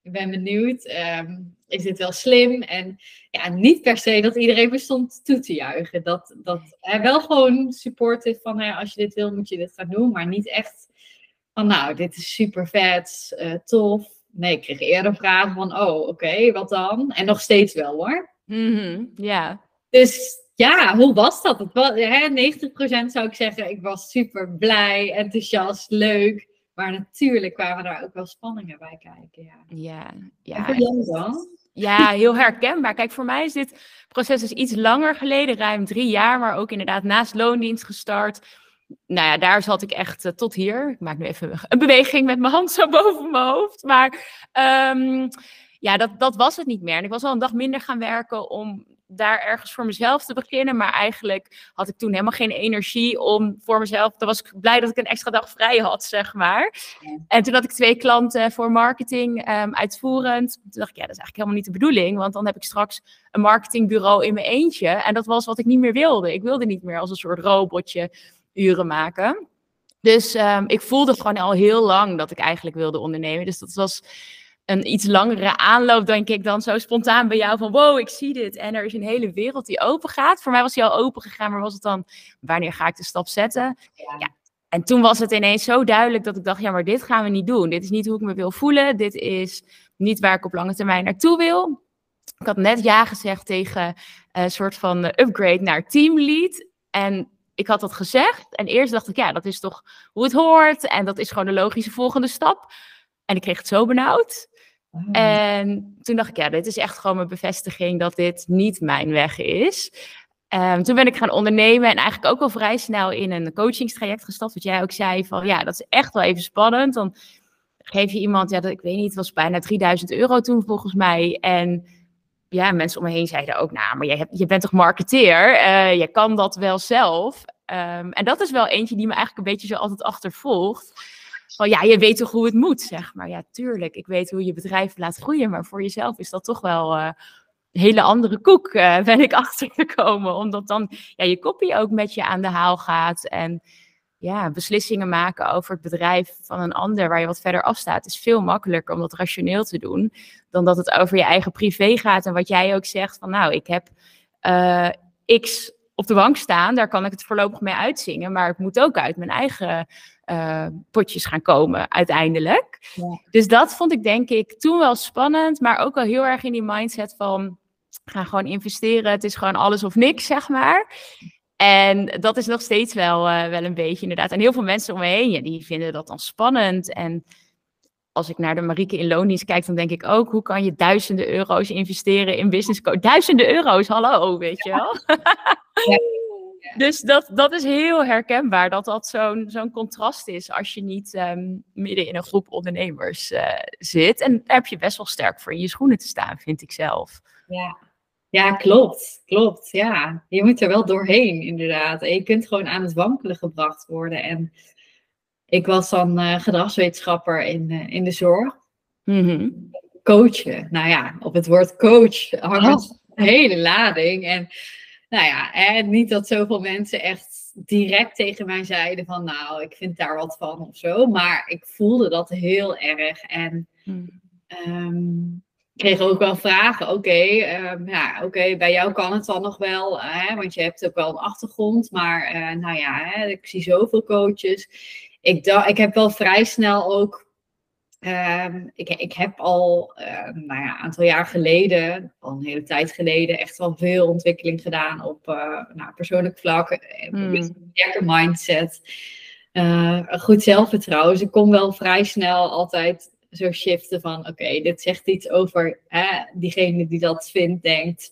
ik 0.08 0.14
ben 0.14 0.30
benieuwd. 0.30 0.84
Ehm, 0.84 1.36
is 1.66 1.82
dit 1.82 1.98
wel 1.98 2.12
slim? 2.12 2.62
En 2.62 2.98
ja, 3.30 3.48
niet 3.48 3.82
per 3.82 3.96
se 3.96 4.20
dat 4.20 4.36
iedereen 4.36 4.70
me 4.70 4.78
stond 4.78 5.24
toe 5.24 5.40
te 5.40 5.54
juichen. 5.54 6.02
Dat, 6.02 6.34
dat 6.36 6.60
hij 6.80 7.00
wel 7.00 7.20
gewoon 7.20 7.72
supportive 7.72 8.40
van, 8.42 8.60
als 8.60 8.94
je 8.94 9.00
dit 9.00 9.14
wil, 9.14 9.34
moet 9.34 9.48
je 9.48 9.56
dit 9.56 9.72
gaan 9.76 9.88
doen. 9.88 10.10
Maar 10.10 10.26
niet 10.26 10.48
echt 10.48 10.88
van, 11.54 11.66
nou, 11.66 11.94
dit 11.94 12.16
is 12.16 12.34
super 12.34 12.68
vet, 12.68 13.36
uh, 13.38 13.54
tof. 13.64 14.08
Nee, 14.32 14.52
ik 14.52 14.60
kreeg 14.60 14.80
eerder 14.80 15.16
vragen 15.16 15.54
van, 15.54 15.78
oh, 15.78 16.08
oké, 16.08 16.52
wat 16.52 16.68
dan? 16.68 17.10
En 17.10 17.26
nog 17.26 17.40
steeds 17.40 17.74
wel 17.74 17.94
hoor. 17.94 18.34
Mhm, 18.44 19.04
ja. 19.16 19.60
Dus 19.90 20.36
ja, 20.54 20.96
hoe 20.96 21.14
was 21.14 21.42
dat? 21.42 21.58
Het 21.58 21.72
was, 21.72 21.90
hè, 21.94 22.28
90% 22.28 23.12
zou 23.12 23.26
ik 23.26 23.34
zeggen, 23.34 23.70
ik 23.70 23.82
was 23.82 24.10
super 24.10 24.56
blij, 24.58 25.12
enthousiast, 25.12 25.90
leuk. 25.90 26.48
Maar 26.78 26.92
natuurlijk 26.92 27.54
kwamen 27.54 27.84
daar 27.84 28.02
ook 28.04 28.14
wel 28.14 28.26
spanningen 28.26 28.78
bij 28.78 28.98
kijken. 29.00 29.44
Ja, 29.44 29.64
ja. 29.68 30.10
ja. 30.42 30.56
En 30.56 30.64
voor 30.64 30.74
jou 30.74 31.04
dan? 31.04 31.48
Ja, 31.72 32.08
heel 32.08 32.36
herkenbaar. 32.36 32.94
Kijk, 32.94 33.10
voor 33.10 33.24
mij 33.24 33.44
is 33.44 33.52
dit 33.52 33.80
proces 34.08 34.40
dus 34.40 34.52
iets 34.52 34.74
langer 34.74 35.14
geleden, 35.14 35.56
ruim 35.56 35.84
drie 35.84 36.08
jaar, 36.08 36.38
maar 36.38 36.56
ook 36.56 36.70
inderdaad 36.70 37.02
naast 37.02 37.34
loondienst 37.34 37.84
gestart. 37.84 38.46
Nou 39.06 39.26
ja, 39.26 39.38
daar 39.38 39.62
zat 39.62 39.82
ik 39.82 39.90
echt 39.90 40.24
eh, 40.24 40.32
tot 40.32 40.54
hier. 40.54 40.90
Ik 40.90 41.00
maak 41.00 41.18
nu 41.18 41.26
even 41.26 41.52
een 41.68 41.78
beweging 41.78 42.26
met 42.26 42.38
mijn 42.38 42.52
hand 42.52 42.70
zo 42.70 42.88
boven 42.98 43.30
mijn 43.30 43.48
hoofd. 43.48 43.82
Maar 43.82 44.08
um, 44.92 45.28
ja, 45.78 45.96
dat, 45.96 46.18
dat 46.18 46.36
was 46.36 46.56
het 46.56 46.66
niet 46.66 46.82
meer. 46.82 46.96
En 46.96 47.04
ik 47.04 47.10
was 47.10 47.24
al 47.24 47.32
een 47.32 47.38
dag 47.38 47.52
minder 47.52 47.80
gaan 47.80 47.98
werken 47.98 48.50
om 48.50 48.84
daar 49.08 49.38
ergens 49.38 49.72
voor 49.72 49.86
mezelf 49.86 50.24
te 50.24 50.34
beginnen. 50.34 50.76
Maar 50.76 50.92
eigenlijk 50.92 51.70
had 51.74 51.88
ik 51.88 51.96
toen 51.96 52.10
helemaal 52.10 52.32
geen 52.32 52.50
energie 52.50 53.20
om 53.20 53.56
voor 53.64 53.78
mezelf. 53.78 54.16
Dan 54.16 54.28
was 54.28 54.40
ik 54.40 54.52
blij 54.60 54.80
dat 54.80 54.90
ik 54.90 54.96
een 54.96 55.04
extra 55.04 55.30
dag 55.30 55.50
vrij 55.50 55.78
had, 55.78 56.04
zeg 56.04 56.34
maar. 56.34 56.74
En 57.28 57.42
toen 57.42 57.54
had 57.54 57.64
ik 57.64 57.72
twee 57.72 57.96
klanten 57.96 58.52
voor 58.52 58.72
marketing 58.72 59.48
um, 59.48 59.74
uitvoerend. 59.74 60.52
Toen 60.52 60.70
dacht 60.70 60.90
ik, 60.90 60.96
ja, 60.96 61.06
dat 61.06 61.16
is 61.16 61.22
eigenlijk 61.22 61.36
helemaal 61.36 61.56
niet 61.56 61.64
de 61.64 61.78
bedoeling. 61.78 62.18
Want 62.18 62.32
dan 62.32 62.46
heb 62.46 62.56
ik 62.56 62.64
straks 62.64 63.00
een 63.30 63.40
marketingbureau 63.40 64.26
in 64.26 64.34
mijn 64.34 64.46
eentje. 64.46 64.88
En 64.88 65.14
dat 65.14 65.26
was 65.26 65.44
wat 65.44 65.58
ik 65.58 65.66
niet 65.66 65.78
meer 65.78 65.92
wilde. 65.92 66.32
Ik 66.32 66.42
wilde 66.42 66.66
niet 66.66 66.82
meer 66.82 67.00
als 67.00 67.10
een 67.10 67.16
soort 67.16 67.38
robotje 67.38 68.10
uren 68.52 68.86
maken. 68.86 69.48
Dus 70.00 70.34
um, 70.34 70.68
ik 70.68 70.80
voelde 70.80 71.14
gewoon 71.14 71.36
al 71.36 71.52
heel 71.52 71.84
lang 71.84 72.18
dat 72.18 72.30
ik 72.30 72.38
eigenlijk 72.38 72.76
wilde 72.76 72.98
ondernemen. 72.98 73.46
Dus 73.46 73.58
dat 73.58 73.72
was 73.72 74.02
een 74.68 74.86
iets 74.86 75.06
langere 75.06 75.56
aanloop, 75.56 76.06
denk 76.06 76.28
ik, 76.28 76.44
dan 76.44 76.62
zo 76.62 76.78
spontaan 76.78 77.28
bij 77.28 77.36
jou 77.36 77.58
van 77.58 77.72
wow, 77.72 77.98
ik 77.98 78.08
zie 78.08 78.32
dit. 78.32 78.56
En 78.56 78.74
er 78.74 78.84
is 78.84 78.92
een 78.92 79.02
hele 79.02 79.32
wereld 79.32 79.66
die 79.66 79.80
open 79.80 80.08
gaat. 80.08 80.42
Voor 80.42 80.52
mij 80.52 80.62
was 80.62 80.74
die 80.74 80.84
al 80.84 80.96
open 80.96 81.22
gegaan, 81.22 81.50
maar 81.50 81.60
was 81.60 81.72
het 81.72 81.82
dan, 81.82 82.04
wanneer 82.40 82.72
ga 82.72 82.86
ik 82.86 82.96
de 82.96 83.04
stap 83.04 83.28
zetten? 83.28 83.78
Ja. 83.92 84.28
En 84.68 84.84
toen 84.84 85.00
was 85.00 85.18
het 85.18 85.32
ineens 85.32 85.64
zo 85.64 85.84
duidelijk 85.84 86.24
dat 86.24 86.36
ik 86.36 86.44
dacht, 86.44 86.60
ja, 86.60 86.70
maar 86.70 86.84
dit 86.84 87.02
gaan 87.02 87.24
we 87.24 87.30
niet 87.30 87.46
doen. 87.46 87.70
Dit 87.70 87.82
is 87.82 87.90
niet 87.90 88.06
hoe 88.06 88.14
ik 88.14 88.20
me 88.20 88.34
wil 88.34 88.50
voelen. 88.50 88.96
Dit 88.96 89.14
is 89.14 89.62
niet 89.96 90.20
waar 90.20 90.34
ik 90.34 90.44
op 90.44 90.54
lange 90.54 90.74
termijn 90.74 91.04
naartoe 91.04 91.36
wil. 91.36 91.82
Ik 92.38 92.46
had 92.46 92.56
net 92.56 92.82
ja 92.82 93.04
gezegd 93.04 93.46
tegen 93.46 93.94
een 94.32 94.50
soort 94.50 94.74
van 94.74 95.04
upgrade 95.04 95.62
naar 95.62 95.86
teamlead. 95.86 96.66
En 96.90 97.30
ik 97.54 97.66
had 97.66 97.80
dat 97.80 97.92
gezegd. 97.92 98.56
En 98.56 98.66
eerst 98.66 98.92
dacht 98.92 99.08
ik, 99.08 99.16
ja, 99.16 99.32
dat 99.32 99.44
is 99.44 99.60
toch 99.60 99.82
hoe 100.12 100.24
het 100.24 100.32
hoort. 100.32 100.88
En 100.88 101.04
dat 101.04 101.18
is 101.18 101.28
gewoon 101.28 101.46
de 101.46 101.52
logische 101.52 101.90
volgende 101.90 102.28
stap. 102.28 102.72
En 103.24 103.36
ik 103.36 103.42
kreeg 103.42 103.58
het 103.58 103.68
zo 103.68 103.86
benauwd. 103.86 104.48
En 105.12 105.96
toen 106.02 106.16
dacht 106.16 106.28
ik, 106.28 106.36
ja, 106.36 106.48
dit 106.48 106.66
is 106.66 106.76
echt 106.76 106.98
gewoon 106.98 107.16
mijn 107.16 107.28
bevestiging 107.28 108.00
dat 108.00 108.16
dit 108.16 108.44
niet 108.48 108.80
mijn 108.80 109.10
weg 109.10 109.38
is. 109.38 109.92
Um, 110.54 110.82
toen 110.82 110.94
ben 110.94 111.06
ik 111.06 111.16
gaan 111.16 111.30
ondernemen 111.30 111.90
en 111.90 111.96
eigenlijk 111.96 112.32
ook 112.32 112.40
al 112.40 112.48
vrij 112.48 112.76
snel 112.76 113.10
in 113.10 113.30
een 113.30 113.52
coachingstraject 113.52 114.24
gestapt. 114.24 114.54
Wat 114.54 114.62
jij 114.62 114.82
ook 114.82 114.92
zei, 114.92 115.24
van 115.24 115.46
ja, 115.46 115.64
dat 115.64 115.74
is 115.74 115.86
echt 115.88 116.14
wel 116.14 116.22
even 116.22 116.42
spannend. 116.42 116.94
Dan 116.94 117.14
geef 117.78 118.12
je 118.12 118.18
iemand, 118.18 118.50
ja, 118.50 118.60
dat, 118.60 118.70
ik 118.70 118.80
weet 118.80 118.96
niet, 118.96 119.04
het 119.04 119.14
was 119.14 119.32
bijna 119.32 119.58
3000 119.58 120.12
euro 120.12 120.40
toen 120.40 120.62
volgens 120.66 120.94
mij. 120.94 121.38
En 121.40 121.86
ja, 122.48 122.72
mensen 122.72 123.00
om 123.00 123.06
me 123.06 123.12
heen 123.12 123.26
zeiden 123.26 123.58
ook, 123.58 123.72
nou, 123.72 123.96
maar 123.96 124.06
je, 124.06 124.16
hebt, 124.16 124.38
je 124.38 124.46
bent 124.46 124.62
toch 124.62 124.72
marketeer? 124.72 125.50
Uh, 125.52 125.94
je 125.94 126.06
kan 126.06 126.36
dat 126.36 126.56
wel 126.56 126.78
zelf. 126.78 127.44
Um, 127.66 128.12
en 128.12 128.24
dat 128.24 128.40
is 128.40 128.50
wel 128.50 128.66
eentje 128.66 128.96
die 128.96 129.06
me 129.06 129.14
eigenlijk 129.14 129.46
een 129.46 129.52
beetje 129.52 129.66
zo 129.66 129.74
altijd 129.74 130.02
achtervolgt 130.02 130.92
van 131.56 131.68
ja, 131.68 131.82
je 131.82 131.98
weet 131.98 132.16
toch 132.16 132.30
hoe 132.30 132.44
het 132.44 132.54
moet, 132.54 132.80
zeg 132.80 133.14
maar. 133.14 133.28
Ja, 133.28 133.42
tuurlijk, 133.50 133.94
ik 133.94 134.06
weet 134.06 134.30
hoe 134.30 134.44
je 134.44 134.52
bedrijf 134.52 134.98
laat 134.98 135.16
groeien, 135.16 135.50
maar 135.50 135.64
voor 135.64 135.82
jezelf 135.82 136.18
is 136.18 136.30
dat 136.30 136.44
toch 136.44 136.60
wel 136.60 136.96
uh, 136.96 137.10
een 137.72 137.80
hele 137.80 138.02
andere 138.02 138.40
koek, 138.40 138.72
uh, 138.72 139.02
ben 139.10 139.20
ik 139.20 139.32
achtergekomen. 139.32 140.34
Omdat 140.34 140.66
dan 140.66 140.90
ja, 141.16 141.24
je 141.24 141.38
kopie 141.38 141.74
ook 141.74 141.90
met 141.90 142.14
je 142.14 142.24
aan 142.24 142.42
de 142.42 142.48
haal 142.48 142.76
gaat 142.76 143.28
en 143.28 143.62
ja, 144.18 144.50
beslissingen 144.50 145.08
maken 145.08 145.52
over 145.52 145.72
het 145.72 145.82
bedrijf 145.82 146.38
van 146.42 146.60
een 146.60 146.72
ander 146.72 147.08
waar 147.08 147.20
je 147.20 147.26
wat 147.26 147.40
verder 147.40 147.62
afstaat, 147.62 148.06
is 148.06 148.18
veel 148.18 148.40
makkelijker 148.40 148.94
om 148.94 149.00
dat 149.00 149.12
rationeel 149.12 149.64
te 149.64 149.78
doen 149.78 150.12
dan 150.50 150.64
dat 150.64 150.76
het 150.76 150.90
over 150.90 151.16
je 151.16 151.22
eigen 151.22 151.52
privé 151.52 151.96
gaat. 151.96 152.26
En 152.26 152.32
wat 152.32 152.48
jij 152.48 152.74
ook 152.74 152.84
zegt 152.84 153.18
van 153.18 153.30
nou, 153.30 153.52
ik 153.52 153.66
heb 153.66 153.88
uh, 154.42 154.88
X 155.40 155.72
op 155.94 156.06
de 156.06 156.14
bank 156.14 156.36
staan, 156.36 156.74
daar 156.74 156.88
kan 156.88 157.04
ik 157.04 157.10
het 157.10 157.24
voorlopig 157.24 157.60
mee 157.60 157.74
uitzingen, 157.74 158.32
maar 158.32 158.46
het 158.46 158.58
moet 158.58 158.80
ook 158.80 158.96
uit 158.96 159.16
mijn 159.16 159.30
eigen 159.30 159.86
uh, 160.30 160.66
potjes 160.90 161.24
gaan 161.24 161.42
komen 161.42 161.90
uiteindelijk. 161.90 162.92
Ja. 162.94 163.20
Dus 163.30 163.46
dat 163.46 163.74
vond 163.74 163.92
ik 163.92 164.02
denk 164.02 164.28
ik 164.28 164.58
toen 164.58 164.78
wel 164.78 164.94
spannend, 164.94 165.60
maar 165.60 165.78
ook 165.78 165.96
al 165.96 166.04
heel 166.04 166.26
erg 166.26 166.42
in 166.42 166.52
die 166.52 166.62
mindset 166.62 167.14
van 167.16 167.58
gaan 168.04 168.26
gewoon 168.26 168.46
investeren. 168.46 169.10
Het 169.10 169.24
is 169.24 169.36
gewoon 169.36 169.54
alles 169.54 169.84
of 169.84 169.94
niks, 169.94 170.26
zeg 170.26 170.48
maar. 170.48 170.92
En 171.56 172.06
dat 172.20 172.36
is 172.36 172.46
nog 172.46 172.60
steeds 172.60 172.94
wel, 172.94 173.28
uh, 173.28 173.48
wel 173.48 173.64
een 173.64 173.74
beetje 173.74 174.02
inderdaad. 174.02 174.32
En 174.32 174.40
heel 174.40 174.52
veel 174.52 174.62
mensen 174.62 174.94
om 174.94 175.00
me 175.00 175.06
heen, 175.06 175.30
ja, 175.30 175.40
die 175.40 175.66
vinden 175.66 175.92
dat 175.92 176.06
dan 176.06 176.18
spannend. 176.18 176.92
En 176.92 177.24
als 178.12 178.28
ik 178.28 178.38
naar 178.38 178.54
de 178.54 178.60
Marieke 178.60 178.98
in 178.98 179.06
loondienst 179.06 179.44
kijk, 179.44 179.66
dan 179.66 179.74
denk 179.74 179.90
ik 179.90 180.06
ook, 180.06 180.30
hoe 180.30 180.42
kan 180.42 180.64
je 180.64 180.74
duizenden 180.74 181.28
euro's 181.28 181.70
investeren 181.70 182.36
in 182.36 182.50
business 182.50 182.80
coach? 182.80 182.98
Duizenden 182.98 183.54
euro's, 183.54 183.88
hallo, 183.88 184.38
weet 184.38 184.64
je 184.64 184.70
wel? 184.70 185.16
Ja. 185.88 185.98
Dus 186.76 187.00
dat, 187.00 187.30
dat 187.34 187.52
is 187.52 187.62
heel 187.62 188.04
herkenbaar, 188.04 188.70
dat 188.70 188.84
dat 188.84 189.06
zo'n 189.06 189.44
zo'n 189.48 189.70
contrast 189.70 190.28
is 190.28 190.50
als 190.50 190.74
je 190.74 190.82
niet 190.82 191.14
um, 191.14 191.64
midden 191.72 192.06
in 192.06 192.16
een 192.16 192.22
groep 192.22 192.46
ondernemers 192.52 193.32
uh, 193.32 193.42
zit. 193.78 194.20
En 194.20 194.42
daar 194.44 194.56
heb 194.56 194.66
je 194.66 194.78
best 194.78 194.96
wel 194.96 195.06
sterk 195.06 195.40
voor 195.40 195.52
in 195.52 195.60
je 195.60 195.68
schoenen 195.68 195.98
te 195.98 196.06
staan, 196.06 196.38
vind 196.38 196.62
ik 196.62 196.72
zelf. 196.72 197.20
Ja, 197.46 197.76
ja 198.28 198.52
klopt. 198.52 199.22
Klopt, 199.24 199.70
ja. 199.70 200.24
Je 200.28 200.44
moet 200.44 200.60
er 200.60 200.68
wel 200.68 200.84
doorheen, 200.84 201.42
inderdaad. 201.42 202.02
En 202.02 202.14
je 202.14 202.22
kunt 202.22 202.46
gewoon 202.46 202.68
aan 202.68 202.82
het 202.82 202.92
wankelen 202.92 203.36
gebracht 203.36 203.86
worden. 203.86 204.22
En 204.22 204.52
ik 205.46 205.66
was 205.66 205.90
dan 205.90 206.20
uh, 206.20 206.40
gedragswetenschapper 206.40 207.42
in, 207.44 207.70
uh, 207.70 207.88
in 207.88 208.04
de 208.04 208.10
zorg. 208.10 208.56
Mm 209.04 209.28
-hmm. 209.28 209.70
Coachen. 210.02 210.68
Nou 210.70 210.88
ja, 210.88 211.16
op 211.20 211.34
het 211.34 211.46
woord 211.46 211.76
coach 211.76 212.30
hangt 212.30 212.90
oh. 212.90 212.96
een 213.14 213.24
hele 213.24 213.58
lading. 213.58 214.24
En 214.24 214.48
nou 215.08 215.24
ja, 215.24 215.48
hè, 215.52 215.82
niet 215.82 216.08
dat 216.08 216.26
zoveel 216.26 216.60
mensen 216.60 217.02
echt 217.02 217.52
direct 217.54 218.16
tegen 218.16 218.46
mij 218.46 218.64
zeiden 218.64 219.04
van 219.04 219.24
nou, 219.24 219.62
ik 219.62 219.74
vind 219.76 219.96
daar 219.96 220.16
wat 220.16 220.36
van 220.38 220.60
of 220.60 220.76
zo. 220.76 221.06
Maar 221.06 221.44
ik 221.48 221.66
voelde 221.66 222.08
dat 222.08 222.28
heel 222.28 222.76
erg. 222.76 223.22
En 223.22 223.68
um, 224.66 225.42
kreeg 225.76 226.00
ook 226.00 226.18
wel 226.18 226.36
vragen. 226.36 226.88
Oké, 226.88 226.96
okay, 226.96 227.70
um, 227.72 227.88
ja, 227.88 228.24
oké, 228.24 228.56
bij 228.56 228.72
jou 228.72 228.92
kan 228.92 229.12
het 229.12 229.24
dan 229.24 229.42
nog 229.42 229.58
wel, 229.58 230.00
hè, 230.00 230.34
want 230.34 230.54
je 230.54 230.62
hebt 230.62 230.86
ook 230.86 230.94
wel 230.94 231.08
een 231.08 231.16
achtergrond. 231.16 231.90
Maar 231.90 232.34
uh, 232.34 232.60
nou 232.60 232.78
ja, 232.78 232.94
hè, 233.04 233.26
ik 233.26 233.46
zie 233.46 233.62
zoveel 233.62 234.02
coaches. 234.02 234.68
Ik, 235.20 235.46
ik 235.46 235.76
heb 235.76 235.94
wel 235.94 236.10
vrij 236.10 236.44
snel 236.44 236.94
ook 236.94 237.27
Um, 238.00 238.70
ik, 238.74 238.88
ik 238.88 239.12
heb 239.12 239.40
al 239.40 239.94
uh, 240.00 240.06
nou 240.22 240.60
ja, 240.60 240.74
een 240.74 240.82
aantal 240.82 241.04
jaar 241.04 241.26
geleden, 241.26 242.12
al 242.18 242.30
een 242.30 242.44
hele 242.44 242.62
tijd 242.62 242.92
geleden, 242.92 243.38
echt 243.38 243.56
wel 243.56 243.74
veel 243.74 244.08
ontwikkeling 244.08 244.60
gedaan 244.62 245.04
op 245.04 245.28
uh, 245.28 245.36
nou, 245.74 245.94
persoonlijk 245.94 246.38
vlak. 246.38 246.78
Mm. 247.10 247.54
mindset. 248.00 248.80
Uh, 249.52 250.00
een 250.06 250.20
goed 250.20 250.42
zelfvertrouwen. 250.42 251.12
Dus 251.12 251.22
ik 251.22 251.30
kon 251.30 251.50
wel 251.50 251.72
vrij 251.72 252.04
snel 252.04 252.50
altijd 252.50 253.10
zo 253.30 253.52
shiften 253.52 254.00
van 254.00 254.28
oké, 254.28 254.60
dit 254.60 254.80
zegt 254.80 255.06
iets 255.06 255.30
over 255.30 255.80
diegene 256.34 256.86
die 256.86 257.00
dat 257.00 257.30
vindt, 257.30 257.62
denkt. 257.62 258.10